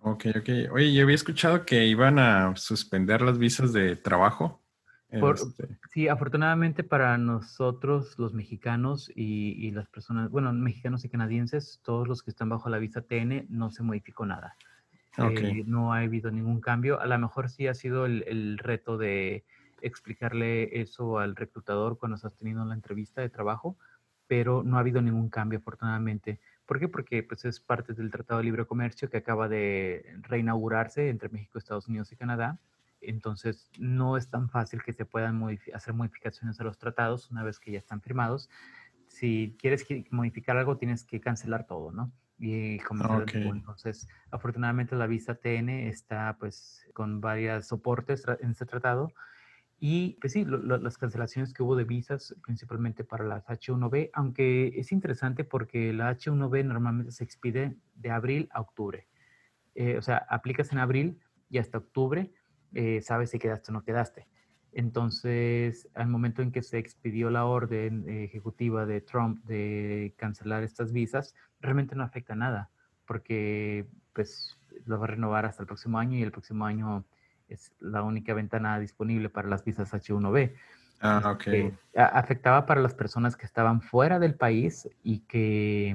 Ok, 0.00 0.26
ok. 0.36 0.72
Oye, 0.72 0.92
yo 0.92 1.02
había 1.02 1.14
escuchado 1.14 1.64
que 1.64 1.86
iban 1.86 2.18
a 2.18 2.54
suspender 2.56 3.22
las 3.22 3.38
visas 3.38 3.72
de 3.72 3.96
trabajo. 3.96 4.62
Este 5.08 5.78
sí, 5.92 6.08
afortunadamente 6.08 6.82
para 6.84 7.16
nosotros, 7.16 8.18
los 8.18 8.34
mexicanos 8.34 9.10
y, 9.14 9.52
y, 9.66 9.70
las 9.70 9.88
personas, 9.88 10.30
bueno, 10.30 10.52
mexicanos 10.52 11.04
y 11.04 11.08
canadienses, 11.08 11.80
todos 11.84 12.06
los 12.08 12.22
que 12.22 12.30
están 12.30 12.48
bajo 12.48 12.68
la 12.68 12.78
visa 12.78 13.02
TN, 13.02 13.46
no 13.48 13.70
se 13.70 13.82
modificó 13.82 14.26
nada. 14.26 14.56
Eh, 15.18 15.64
no 15.66 15.92
ha 15.92 16.00
habido 16.00 16.30
ningún 16.30 16.60
cambio. 16.60 17.00
A 17.00 17.06
lo 17.06 17.18
mejor 17.18 17.48
sí 17.48 17.66
ha 17.66 17.74
sido 17.74 18.06
el, 18.06 18.58
reto 18.58 18.98
de 18.98 19.44
explicarle 19.80 20.80
eso 20.80 21.18
al 21.18 21.36
reclutador 21.36 21.98
cuando 21.98 22.16
estás 22.16 22.34
teniendo 22.34 22.64
la 22.64 22.74
entrevista 22.74 23.20
de 23.20 23.28
trabajo, 23.28 23.76
pero 24.26 24.62
no 24.62 24.76
ha 24.76 24.80
habido 24.80 25.02
ningún 25.02 25.28
cambio 25.28 25.58
afortunadamente. 25.58 26.40
¿Por 26.66 26.80
qué? 26.80 26.88
Porque 26.88 27.22
pues, 27.22 27.44
es 27.44 27.60
parte 27.60 27.94
del 27.94 28.10
Tratado 28.10 28.38
de 28.38 28.44
Libre 28.44 28.66
Comercio 28.66 29.08
que 29.08 29.18
acaba 29.18 29.48
de 29.48 30.04
reinaugurarse 30.22 31.08
entre 31.08 31.28
México, 31.28 31.58
Estados 31.58 31.88
Unidos 31.88 32.10
y 32.12 32.16
Canadá. 32.16 32.58
Entonces, 33.00 33.70
no 33.78 34.16
es 34.16 34.28
tan 34.30 34.48
fácil 34.48 34.82
que 34.82 34.92
se 34.92 35.04
puedan 35.04 35.40
hacer 35.74 35.94
modificaciones 35.94 36.58
a 36.60 36.64
los 36.64 36.78
tratados 36.78 37.30
una 37.30 37.44
vez 37.44 37.60
que 37.60 37.70
ya 37.70 37.78
están 37.78 38.00
firmados. 38.00 38.50
Si 39.06 39.56
quieres 39.60 39.86
modificar 40.10 40.56
algo, 40.56 40.76
tienes 40.76 41.04
que 41.04 41.20
cancelar 41.20 41.66
todo, 41.66 41.92
¿no? 41.92 42.10
y 42.38 42.78
como 42.80 43.22
Entonces, 43.22 44.08
afortunadamente 44.30 44.94
la 44.94 45.06
visa 45.06 45.36
TN 45.36 45.68
está 45.88 46.36
pues 46.38 46.86
con 46.92 47.20
varios 47.20 47.66
soportes 47.66 48.24
en 48.40 48.50
este 48.50 48.66
tratado 48.66 49.12
y 49.78 50.16
pues 50.20 50.32
sí, 50.32 50.46
las 50.46 50.96
cancelaciones 50.96 51.52
que 51.52 51.62
hubo 51.62 51.76
de 51.76 51.84
visas, 51.84 52.34
principalmente 52.42 53.04
para 53.04 53.24
las 53.24 53.46
H1B, 53.46 54.10
aunque 54.14 54.68
es 54.76 54.90
interesante 54.90 55.44
porque 55.44 55.92
la 55.92 56.16
H1B 56.16 56.64
normalmente 56.64 57.12
se 57.12 57.24
expide 57.24 57.76
de 57.94 58.10
abril 58.10 58.48
a 58.52 58.62
octubre. 58.62 59.06
Eh, 59.74 59.98
o 59.98 60.02
sea, 60.02 60.26
aplicas 60.30 60.72
en 60.72 60.78
abril 60.78 61.18
y 61.50 61.58
hasta 61.58 61.78
octubre 61.78 62.32
eh, 62.72 63.02
sabes 63.02 63.30
si 63.30 63.38
quedaste 63.38 63.70
o 63.70 63.74
no 63.74 63.84
quedaste. 63.84 64.26
Entonces, 64.72 65.88
al 65.94 66.08
momento 66.08 66.42
en 66.42 66.52
que 66.52 66.62
se 66.62 66.78
expidió 66.78 67.30
la 67.30 67.44
orden 67.44 68.08
ejecutiva 68.08 68.86
de 68.86 69.00
Trump 69.02 69.44
de 69.44 70.14
cancelar 70.16 70.62
estas 70.62 70.92
visas, 70.92 71.34
realmente 71.60 71.94
no 71.94 72.02
afecta 72.02 72.34
nada, 72.34 72.70
porque 73.06 73.86
pues 74.12 74.58
lo 74.86 74.98
va 74.98 75.04
a 75.04 75.08
renovar 75.08 75.46
hasta 75.46 75.62
el 75.62 75.66
próximo 75.66 75.98
año 75.98 76.18
y 76.18 76.22
el 76.22 76.32
próximo 76.32 76.66
año 76.66 77.04
es 77.48 77.72
la 77.80 78.02
única 78.02 78.34
ventana 78.34 78.78
disponible 78.78 79.28
para 79.28 79.48
las 79.48 79.64
visas 79.64 79.92
H1B. 79.92 80.54
Ah, 81.00 81.36
ok. 81.36 81.74
afectaba 81.94 82.64
para 82.64 82.80
las 82.80 82.94
personas 82.94 83.36
que 83.36 83.44
estaban 83.44 83.82
fuera 83.82 84.18
del 84.18 84.34
país 84.34 84.88
y 85.02 85.20
que 85.20 85.94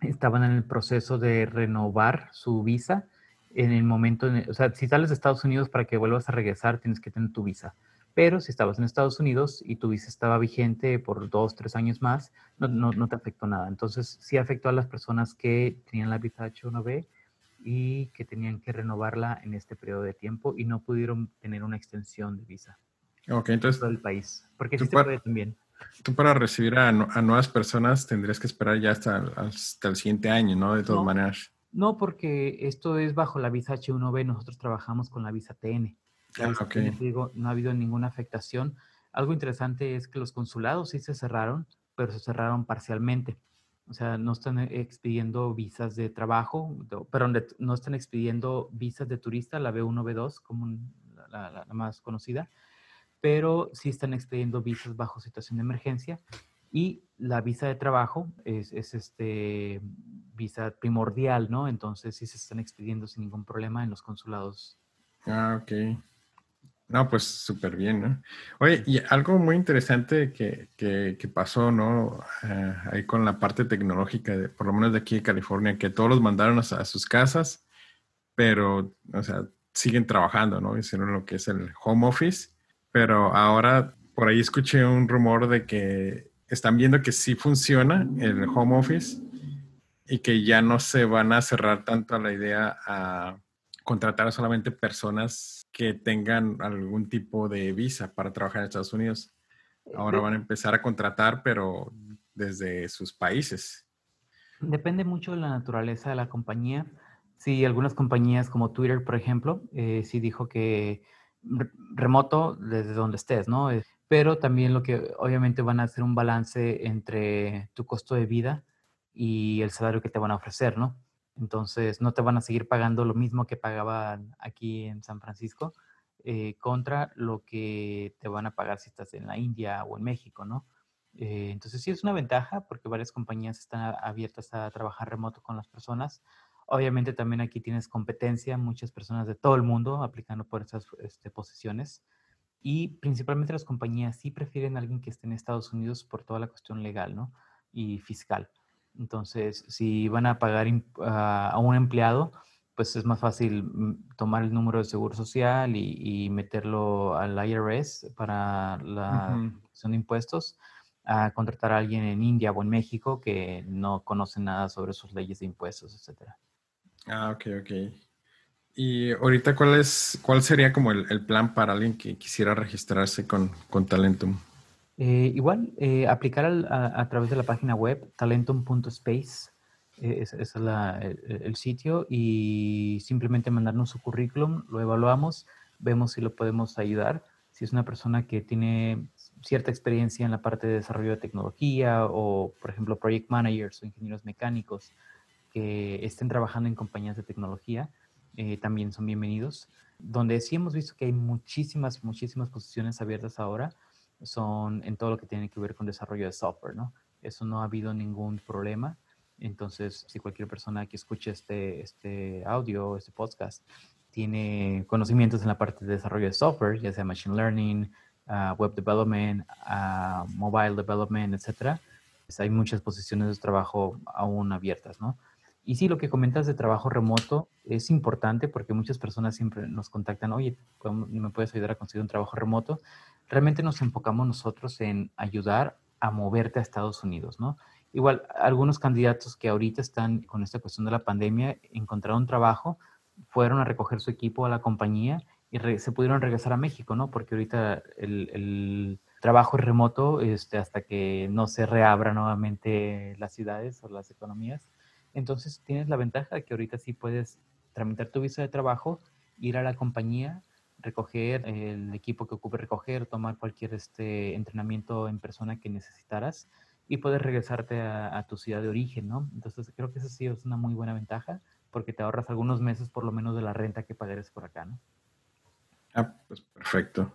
estaban 0.00 0.44
en 0.44 0.52
el 0.52 0.64
proceso 0.64 1.18
de 1.18 1.46
renovar 1.46 2.28
su 2.32 2.62
visa 2.62 3.08
en 3.54 3.72
el 3.72 3.84
momento, 3.84 4.30
o 4.48 4.54
sea, 4.54 4.72
si 4.72 4.88
sales 4.88 5.10
de 5.10 5.14
Estados 5.14 5.44
Unidos 5.44 5.68
para 5.68 5.84
que 5.84 5.96
vuelvas 5.96 6.28
a 6.28 6.32
regresar, 6.32 6.78
tienes 6.78 7.00
que 7.00 7.10
tener 7.10 7.32
tu 7.32 7.42
visa. 7.42 7.74
Pero 8.14 8.40
si 8.40 8.50
estabas 8.50 8.78
en 8.78 8.84
Estados 8.84 9.20
Unidos 9.20 9.62
y 9.64 9.76
tu 9.76 9.88
visa 9.88 10.08
estaba 10.08 10.38
vigente 10.38 10.98
por 10.98 11.30
dos, 11.30 11.54
tres 11.54 11.76
años 11.76 12.02
más, 12.02 12.32
no, 12.58 12.68
no, 12.68 12.92
no 12.92 13.08
te 13.08 13.16
afectó 13.16 13.46
nada. 13.46 13.68
Entonces, 13.68 14.18
sí 14.20 14.36
afectó 14.36 14.68
a 14.68 14.72
las 14.72 14.86
personas 14.86 15.34
que 15.34 15.78
tenían 15.90 16.10
la 16.10 16.18
visa 16.18 16.46
H1B 16.46 17.06
y 17.64 18.06
que 18.08 18.24
tenían 18.24 18.60
que 18.60 18.72
renovarla 18.72 19.40
en 19.42 19.54
este 19.54 19.76
periodo 19.76 20.02
de 20.02 20.14
tiempo 20.14 20.54
y 20.56 20.64
no 20.64 20.80
pudieron 20.80 21.28
tener 21.40 21.62
una 21.62 21.76
extensión 21.76 22.36
de 22.38 22.44
visa. 22.44 22.78
Ok, 23.30 23.50
entonces. 23.50 23.80
Todo 23.80 23.90
el 23.90 24.00
país. 24.00 24.48
Porque 24.56 24.78
sí 24.78 24.86
se 24.86 24.90
puede 24.90 25.20
también. 25.20 25.56
Tú 26.02 26.14
para 26.14 26.34
recibir 26.34 26.78
a, 26.78 26.88
a, 26.88 27.22
nuevas 27.22 27.48
personas 27.48 28.06
tendrías 28.06 28.38
que 28.38 28.46
esperar 28.46 28.80
ya 28.80 28.92
hasta, 28.92 29.16
hasta 29.36 29.88
el 29.88 29.96
siguiente 29.96 30.30
año, 30.30 30.54
¿no? 30.56 30.74
De 30.74 30.82
todas 30.82 31.04
maneras. 31.04 31.52
No, 31.72 31.96
porque 31.96 32.58
esto 32.60 32.98
es 32.98 33.14
bajo 33.14 33.38
la 33.38 33.50
visa 33.50 33.74
H1B, 33.74 34.26
nosotros 34.26 34.58
trabajamos 34.58 35.08
con 35.08 35.22
la 35.22 35.30
visa 35.30 35.54
TN. 35.54 35.96
Ah, 36.40 36.52
digo, 36.98 37.30
no 37.34 37.48
ha 37.48 37.52
habido 37.52 37.74
ninguna 37.74 38.06
afectación. 38.06 38.76
Algo 39.12 39.32
interesante 39.32 39.96
es 39.96 40.08
que 40.08 40.18
los 40.18 40.32
consulados 40.32 40.90
sí 40.90 40.98
se 40.98 41.14
cerraron, 41.14 41.66
pero 41.94 42.12
se 42.12 42.20
cerraron 42.20 42.64
parcialmente. 42.64 43.36
O 43.92 43.94
sea, 43.94 44.16
no 44.16 44.32
están 44.32 44.58
expidiendo 44.58 45.52
visas 45.52 45.94
de 45.96 46.08
trabajo, 46.08 46.74
pero 47.10 47.28
no 47.58 47.74
están 47.74 47.94
expidiendo 47.94 48.70
visas 48.72 49.06
de 49.06 49.18
turista, 49.18 49.60
la 49.60 49.70
B1, 49.70 50.02
B2, 50.02 50.40
como 50.40 50.78
la, 51.28 51.66
más 51.72 52.00
conocida, 52.00 52.48
pero 53.20 53.68
sí 53.74 53.90
están 53.90 54.14
expidiendo 54.14 54.62
visas 54.62 54.96
bajo 54.96 55.20
situación 55.20 55.58
de 55.58 55.60
emergencia. 55.64 56.18
Y 56.70 57.04
la 57.18 57.42
visa 57.42 57.66
de 57.66 57.74
trabajo 57.74 58.32
es, 58.46 58.72
es, 58.72 58.94
este 58.94 59.82
visa 60.34 60.70
primordial, 60.70 61.50
¿no? 61.50 61.68
Entonces 61.68 62.16
sí 62.16 62.26
se 62.26 62.38
están 62.38 62.60
expidiendo 62.60 63.06
sin 63.06 63.24
ningún 63.24 63.44
problema 63.44 63.84
en 63.84 63.90
los 63.90 64.00
consulados. 64.00 64.78
Ah, 65.26 65.60
ok. 65.60 65.98
No, 66.92 67.08
pues 67.08 67.22
súper 67.24 67.74
bien, 67.74 68.02
¿no? 68.02 68.22
Oye, 68.58 68.84
y 68.86 68.98
algo 69.08 69.38
muy 69.38 69.56
interesante 69.56 70.30
que, 70.30 70.68
que, 70.76 71.28
pasó, 71.28 71.72
¿no? 71.72 72.20
Eh, 72.42 72.74
ahí 72.92 73.06
con 73.06 73.24
la 73.24 73.38
parte 73.38 73.64
tecnológica, 73.64 74.36
de, 74.36 74.50
por 74.50 74.66
lo 74.66 74.74
menos 74.74 74.92
de 74.92 74.98
aquí 74.98 75.14
de 75.14 75.22
California, 75.22 75.78
que 75.78 75.88
todos 75.88 76.10
los 76.10 76.20
mandaron 76.20 76.58
a, 76.58 76.62
sus 76.62 77.06
casas, 77.06 77.64
pero, 78.34 78.94
o 79.10 79.22
sea, 79.22 79.46
siguen 79.72 80.06
trabajando, 80.06 80.60
¿no? 80.60 80.76
Hicieron 80.76 81.14
lo 81.14 81.24
que 81.24 81.36
es 81.36 81.48
el 81.48 81.72
home 81.82 82.06
office, 82.06 82.50
pero 82.90 83.34
ahora 83.34 83.94
por 84.14 84.28
ahí 84.28 84.40
escuché 84.40 84.84
un 84.84 85.08
rumor 85.08 85.48
de 85.48 85.64
que 85.64 86.30
están 86.46 86.76
viendo 86.76 87.00
que 87.00 87.12
sí 87.12 87.34
funciona 87.34 88.06
el 88.18 88.44
home 88.44 88.76
office 88.76 89.16
y 90.06 90.18
que 90.18 90.44
ya 90.44 90.60
no 90.60 90.78
se 90.78 91.06
van 91.06 91.32
a 91.32 91.40
cerrar 91.40 91.86
tanto 91.86 92.16
a 92.16 92.18
la 92.18 92.34
idea 92.34 92.76
a 92.84 93.38
contratar 93.82 94.30
solamente 94.30 94.70
personas 94.70 95.61
que 95.72 95.94
tengan 95.94 96.58
algún 96.60 97.08
tipo 97.08 97.48
de 97.48 97.72
visa 97.72 98.14
para 98.14 98.32
trabajar 98.32 98.60
en 98.60 98.64
Estados 98.66 98.92
Unidos. 98.92 99.34
Ahora 99.96 100.20
van 100.20 100.34
a 100.34 100.36
empezar 100.36 100.74
a 100.74 100.82
contratar, 100.82 101.42
pero 101.42 101.92
desde 102.34 102.88
sus 102.88 103.12
países. 103.12 103.86
Depende 104.60 105.04
mucho 105.04 105.32
de 105.32 105.38
la 105.38 105.48
naturaleza 105.48 106.10
de 106.10 106.16
la 106.16 106.28
compañía. 106.28 106.86
Sí, 107.38 107.64
algunas 107.64 107.94
compañías 107.94 108.48
como 108.48 108.70
Twitter, 108.70 109.02
por 109.04 109.16
ejemplo, 109.16 109.62
eh, 109.72 110.02
sí 110.04 110.20
dijo 110.20 110.48
que 110.48 111.02
remoto 111.94 112.54
desde 112.54 112.94
donde 112.94 113.16
estés, 113.16 113.48
¿no? 113.48 113.72
Eh, 113.72 113.82
pero 114.06 114.38
también 114.38 114.74
lo 114.74 114.82
que 114.82 115.12
obviamente 115.18 115.62
van 115.62 115.80
a 115.80 115.84
hacer 115.84 116.04
un 116.04 116.14
balance 116.14 116.86
entre 116.86 117.70
tu 117.74 117.84
costo 117.86 118.14
de 118.14 118.26
vida 118.26 118.62
y 119.12 119.62
el 119.62 119.70
salario 119.70 120.00
que 120.00 120.10
te 120.10 120.18
van 120.18 120.30
a 120.30 120.36
ofrecer, 120.36 120.78
¿no? 120.78 120.96
Entonces, 121.36 122.00
no 122.00 122.12
te 122.12 122.22
van 122.22 122.36
a 122.36 122.40
seguir 122.40 122.68
pagando 122.68 123.04
lo 123.04 123.14
mismo 123.14 123.46
que 123.46 123.56
pagaban 123.56 124.36
aquí 124.38 124.84
en 124.84 125.02
San 125.02 125.20
Francisco 125.20 125.72
eh, 126.24 126.56
contra 126.58 127.12
lo 127.16 127.44
que 127.44 128.14
te 128.20 128.28
van 128.28 128.46
a 128.46 128.54
pagar 128.54 128.78
si 128.78 128.90
estás 128.90 129.14
en 129.14 129.26
la 129.26 129.38
India 129.38 129.84
o 129.84 129.98
en 129.98 130.04
México, 130.04 130.44
¿no? 130.44 130.66
Eh, 131.14 131.50
entonces, 131.50 131.82
sí 131.82 131.90
es 131.90 132.02
una 132.04 132.12
ventaja 132.12 132.66
porque 132.68 132.88
varias 132.88 133.12
compañías 133.12 133.58
están 133.58 133.94
abiertas 134.02 134.52
a 134.54 134.70
trabajar 134.70 135.10
remoto 135.10 135.42
con 135.42 135.56
las 135.56 135.68
personas. 135.68 136.22
Obviamente 136.66 137.12
también 137.12 137.40
aquí 137.40 137.60
tienes 137.60 137.88
competencia, 137.88 138.56
muchas 138.56 138.92
personas 138.92 139.26
de 139.26 139.34
todo 139.34 139.54
el 139.56 139.62
mundo 139.62 140.02
aplicando 140.02 140.44
por 140.44 140.62
esas 140.62 140.86
este, 141.00 141.30
posiciones. 141.30 142.02
Y 142.60 142.88
principalmente 142.98 143.52
las 143.52 143.64
compañías 143.64 144.16
sí 144.16 144.30
prefieren 144.30 144.76
a 144.76 144.80
alguien 144.80 145.00
que 145.00 145.10
esté 145.10 145.26
en 145.26 145.32
Estados 145.32 145.72
Unidos 145.72 146.04
por 146.04 146.22
toda 146.22 146.38
la 146.38 146.46
cuestión 146.46 146.82
legal, 146.82 147.16
¿no? 147.16 147.32
Y 147.72 147.98
fiscal. 147.98 148.48
Entonces, 148.98 149.64
si 149.68 150.08
van 150.08 150.26
a 150.26 150.38
pagar 150.38 150.66
a 151.00 151.58
un 151.58 151.74
empleado, 151.74 152.32
pues 152.74 152.96
es 152.96 153.04
más 153.04 153.20
fácil 153.20 153.64
mm, 153.64 154.16
tomar 154.16 154.42
el 154.44 154.52
número 154.52 154.78
de 154.78 154.84
seguro 154.84 155.14
social 155.14 155.76
y, 155.76 156.28
meterlo 156.30 157.16
al 157.16 157.36
IRS 157.48 158.12
para 158.16 158.78
la 158.78 159.36
uh 159.36 159.88
de 159.88 159.96
impuestos, 159.96 160.56
a 161.04 161.32
contratar 161.32 161.72
a 161.72 161.78
alguien 161.78 162.04
en 162.04 162.22
India 162.22 162.52
o 162.52 162.62
en 162.62 162.68
México 162.68 163.20
que 163.20 163.64
no 163.66 164.04
conoce 164.04 164.38
nada 164.38 164.68
sobre 164.68 164.92
sus 164.92 165.12
leyes 165.12 165.40
de 165.40 165.46
impuestos, 165.46 165.92
etcétera. 165.92 166.38
Ah, 167.06 167.30
ok, 167.30 167.46
ok. 167.62 167.92
Y 168.76 169.10
ahorita, 169.10 169.56
¿cuál 169.56 169.74
es, 169.74 170.18
cuál 170.22 170.42
sería 170.42 170.72
como 170.72 170.92
el, 170.92 171.26
plan 171.26 171.52
para 171.52 171.72
alguien 171.72 171.98
que 171.98 172.16
quisiera 172.16 172.54
registrarse 172.54 173.26
con, 173.26 173.50
con 173.68 173.86
Talentum? 173.86 174.38
Eh, 175.04 175.32
igual, 175.34 175.72
eh, 175.78 176.06
aplicar 176.06 176.44
a, 176.70 177.08
través 177.08 177.28
de 177.28 177.34
la 177.34 177.42
página 177.42 177.74
web 177.74 178.12
talentum.space, 178.14 179.50
eh, 179.96 180.18
ese 180.20 180.40
es, 180.40 180.54
el, 180.54 181.56
sitio, 181.56 182.06
y 182.08 183.00
simplemente 183.00 183.50
mandarnos 183.50 183.90
su 183.90 184.00
currículum, 184.00 184.62
lo 184.70 184.80
evaluamos, 184.80 185.48
vemos 185.80 186.12
si 186.12 186.20
lo 186.20 186.36
podemos 186.36 186.78
ayudar. 186.78 187.24
Si 187.50 187.64
es 187.64 187.72
una 187.72 187.84
persona 187.84 188.28
que 188.28 188.42
tiene 188.42 189.08
cierta 189.44 189.72
experiencia 189.72 190.24
en 190.24 190.30
la 190.30 190.40
parte 190.40 190.68
de 190.68 190.74
desarrollo 190.74 191.10
de 191.10 191.16
tecnología 191.16 192.06
o, 192.06 192.54
por 192.60 192.70
ejemplo, 192.70 192.96
project 192.96 193.28
managers 193.28 193.82
o 193.82 193.86
ingenieros 193.86 194.24
mecánicos 194.24 194.92
que 195.50 196.04
estén 196.04 196.28
trabajando 196.28 196.68
en 196.68 196.76
compañías 196.76 197.16
de 197.16 197.24
tecnología, 197.24 197.90
también 198.60 198.92
son 198.92 199.06
bienvenidos. 199.06 199.68
Donde 199.98 200.40
sí 200.40 200.54
hemos 200.54 200.74
visto 200.74 200.94
que 200.96 201.06
hay 201.06 201.12
muchísimas, 201.12 202.04
muchísimas 202.04 202.50
posiciones 202.50 203.00
abiertas 203.00 203.40
ahora 203.40 203.74
son 204.24 204.82
en 204.84 204.96
todo 204.96 205.10
lo 205.10 205.18
que 205.18 205.26
tiene 205.26 205.48
que 205.48 205.60
ver 205.60 205.74
con 205.74 205.86
desarrollo 205.86 206.26
de 206.26 206.32
software, 206.32 206.74
¿no? 206.74 206.92
Eso 207.22 207.44
no 207.44 207.60
ha 207.60 207.64
habido 207.64 207.94
ningún 207.94 208.38
problema. 208.38 208.96
Entonces, 209.38 210.04
si 210.08 210.18
cualquier 210.18 210.48
persona 210.48 210.86
que 210.86 210.96
escuche 210.96 211.30
este, 211.30 211.80
este 211.80 212.44
audio, 212.46 212.96
este 212.96 213.12
podcast, 213.12 213.62
tiene 214.10 214.84
conocimientos 214.86 215.42
en 215.42 215.48
la 215.48 215.58
parte 215.58 215.84
de 215.84 215.92
desarrollo 215.92 216.26
de 216.26 216.32
software, 216.32 216.80
ya 216.80 216.92
sea 216.92 217.04
machine 217.04 217.34
learning, 217.34 217.90
ah, 218.26 218.54
web 218.58 218.74
development, 218.74 219.44
uh, 219.66 220.26
mobile 220.28 220.76
development, 220.76 221.34
etcétera, 221.34 221.80
pues 222.26 222.38
hay 222.38 222.50
muchas 222.50 222.80
posiciones 222.80 223.34
de 223.34 223.40
trabajo 223.40 223.98
aún 224.06 224.52
abiertas, 224.52 225.00
¿no? 225.00 225.18
Y 225.64 225.76
sí, 225.76 225.88
lo 225.88 225.98
que 225.98 226.08
comentas 226.08 226.46
de 226.46 226.54
trabajo 226.54 226.88
remoto 226.88 227.48
es 227.64 227.90
importante 227.90 228.48
porque 228.48 228.74
muchas 228.74 228.98
personas 228.98 229.36
siempre 229.36 229.68
nos 229.68 229.90
contactan, 229.90 230.32
oye, 230.32 230.56
¿me 231.08 231.30
puedes 231.30 231.54
ayudar 231.54 231.72
a 231.72 231.74
conseguir 231.76 232.02
un 232.02 232.08
trabajo 232.08 232.36
remoto? 232.36 232.80
Realmente 233.28 233.62
nos 233.62 233.80
enfocamos 233.80 234.26
nosotros 234.26 234.80
en 234.80 235.12
ayudar 235.16 235.78
a 236.00 236.10
moverte 236.10 236.58
a 236.58 236.62
Estados 236.62 237.04
Unidos, 237.04 237.38
¿no? 237.38 237.56
Igual, 237.92 238.22
algunos 238.34 238.78
candidatos 238.78 239.36
que 239.36 239.48
ahorita 239.48 239.80
están 239.80 240.22
con 240.22 240.42
esta 240.42 240.58
cuestión 240.58 240.84
de 240.84 240.90
la 240.90 241.04
pandemia, 241.04 241.58
encontraron 241.70 242.26
trabajo, 242.26 242.78
fueron 243.28 243.60
a 243.60 243.64
recoger 243.64 244.00
su 244.00 244.10
equipo 244.10 244.46
a 244.46 244.48
la 244.48 244.60
compañía 244.60 245.22
y 245.50 245.58
se 245.78 245.92
pudieron 245.92 246.20
regresar 246.20 246.54
a 246.54 246.56
México, 246.56 246.96
¿no? 246.96 247.10
Porque 247.10 247.34
ahorita 247.34 247.82
el, 247.98 248.30
el 248.32 249.00
trabajo 249.20 249.56
remoto, 249.58 250.20
este, 250.20 250.58
hasta 250.58 250.82
que 250.82 251.28
no 251.30 251.46
se 251.46 251.66
reabra 251.66 252.14
nuevamente 252.14 253.14
las 253.18 253.34
ciudades 253.34 253.84
o 253.84 253.88
las 253.88 254.10
economías, 254.10 254.68
entonces 255.14 255.60
tienes 255.64 255.88
la 255.88 255.96
ventaja 255.96 256.36
de 256.36 256.44
que 256.44 256.54
ahorita 256.54 256.78
sí 256.78 256.92
puedes 256.92 257.38
tramitar 257.72 258.08
tu 258.08 258.20
visa 258.20 258.42
de 258.42 258.48
trabajo, 258.48 259.00
ir 259.38 259.56
a 259.56 259.62
la 259.62 259.74
compañía, 259.74 260.42
recoger 260.78 261.48
el 261.48 261.94
equipo 261.94 262.26
que 262.26 262.34
ocupe 262.34 262.56
recoger, 262.56 263.06
tomar 263.06 263.38
cualquier 263.38 263.74
este 263.74 264.34
entrenamiento 264.34 265.08
en 265.08 265.18
persona 265.18 265.58
que 265.58 265.68
necesitaras 265.68 266.48
y 266.88 266.98
poder 266.98 267.22
regresarte 267.22 267.80
a, 267.80 268.24
tu 268.28 268.36
ciudad 268.36 268.60
de 268.60 268.68
origen, 268.68 269.08
¿no? 269.08 269.30
Entonces 269.34 269.72
creo 269.74 269.92
que 269.92 270.00
eso 270.00 270.08
sí 270.08 270.26
es 270.26 270.44
una 270.44 270.56
muy 270.56 270.74
buena 270.74 270.92
ventaja 270.92 271.40
porque 271.70 271.92
te 271.92 272.02
ahorras 272.02 272.28
algunos 272.28 272.60
meses 272.60 272.90
por 272.90 273.04
lo 273.04 273.12
menos 273.12 273.34
de 273.34 273.42
la 273.42 273.52
renta 273.52 273.84
que 273.84 273.94
pagares 273.94 274.30
por 274.30 274.44
acá, 274.44 274.64
¿no? 274.64 274.78
Ah, 275.94 276.12
pues 276.26 276.40
perfecto. 276.40 277.12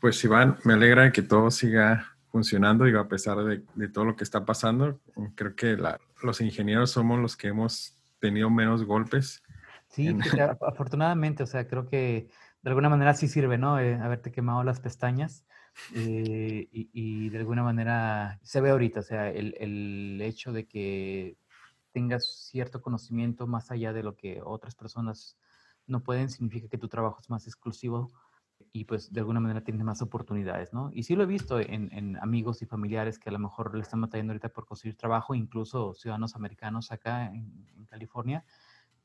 Pues 0.00 0.22
Iván, 0.24 0.58
me 0.64 0.74
alegra 0.74 1.10
que 1.10 1.22
todo 1.22 1.50
siga 1.50 2.16
funcionando, 2.30 2.84
digo, 2.84 3.00
a 3.00 3.08
pesar 3.08 3.38
de, 3.38 3.62
de 3.74 3.88
todo 3.88 4.04
lo 4.04 4.16
que 4.16 4.24
está 4.24 4.44
pasando. 4.44 5.00
Creo 5.34 5.56
que 5.56 5.76
la, 5.76 5.98
los 6.22 6.40
ingenieros 6.40 6.90
somos 6.90 7.18
los 7.18 7.36
que 7.36 7.48
hemos 7.48 7.98
tenido 8.18 8.50
menos 8.50 8.84
golpes. 8.84 9.42
Sí, 9.88 10.14
afortunadamente, 10.60 11.42
o 11.42 11.46
sea, 11.46 11.66
creo 11.66 11.86
que 11.86 12.28
de 12.62 12.68
alguna 12.70 12.88
manera 12.88 13.14
sí 13.14 13.28
sirve, 13.28 13.58
¿no? 13.58 13.78
Eh, 13.78 13.94
haberte 13.94 14.32
quemado 14.32 14.64
las 14.64 14.80
pestañas 14.80 15.44
eh, 15.94 16.68
y, 16.72 17.28
de 17.28 17.38
alguna 17.38 17.62
manera 17.62 18.38
se 18.42 18.60
ve 18.60 18.70
ahorita, 18.70 19.00
o 19.00 19.02
sea, 19.02 19.30
el, 19.30 19.54
el 19.58 20.20
hecho 20.22 20.52
de 20.52 20.66
que 20.66 21.36
tengas 21.92 22.48
cierto 22.50 22.82
conocimiento 22.82 23.46
más 23.46 23.70
allá 23.70 23.92
de 23.92 24.02
lo 24.02 24.16
que 24.16 24.40
otras 24.42 24.74
personas 24.74 25.38
no 25.86 26.02
pueden, 26.02 26.28
significa 26.28 26.68
que 26.68 26.78
tu 26.78 26.88
trabajo 26.88 27.20
es 27.20 27.30
más 27.30 27.46
exclusivo 27.46 28.10
y 28.76 28.84
pues 28.84 29.10
de 29.10 29.20
alguna 29.20 29.40
manera 29.40 29.62
tiene 29.62 29.82
más 29.84 30.02
oportunidades, 30.02 30.74
¿no? 30.74 30.90
Y 30.92 31.04
sí 31.04 31.16
lo 31.16 31.22
he 31.22 31.26
visto 31.26 31.58
en, 31.58 32.18
amigos 32.20 32.60
y 32.60 32.66
familiares 32.66 33.18
que 33.18 33.30
a 33.30 33.32
lo 33.32 33.38
mejor 33.38 33.74
le 33.74 33.80
están 33.80 34.02
batallando 34.02 34.32
ahorita 34.32 34.50
por 34.50 34.66
conseguir 34.66 34.96
trabajo, 34.98 35.34
incluso 35.34 35.94
ciudadanos 35.94 36.36
americanos 36.36 36.92
acá 36.92 37.26
en, 37.26 37.86
California. 37.88 38.44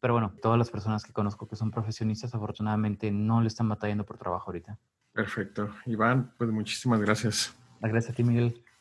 Pero 0.02 0.14
bueno, 0.14 0.34
todas 0.42 0.58
las 0.58 0.70
personas 0.70 1.06
que 1.06 1.14
conozco 1.14 1.48
que 1.48 1.56
son 1.56 1.72
profesionistas, 1.72 2.36
afortunadamente 2.36 3.12
no 3.12 3.40
le 3.40 3.48
están 3.48 3.70
batallando 3.70 4.06
por 4.06 4.18
trabajo 4.18 4.50
ahorita. 4.50 4.78
Perfecto. 5.14 5.70
Iván, 5.86 6.34
pues 6.38 6.50
muchísimas 6.50 7.00
gracias. 7.00 7.56
Gracias 7.80 8.12
a 8.12 8.16
ti, 8.16 8.24
Miguel. 8.24 8.62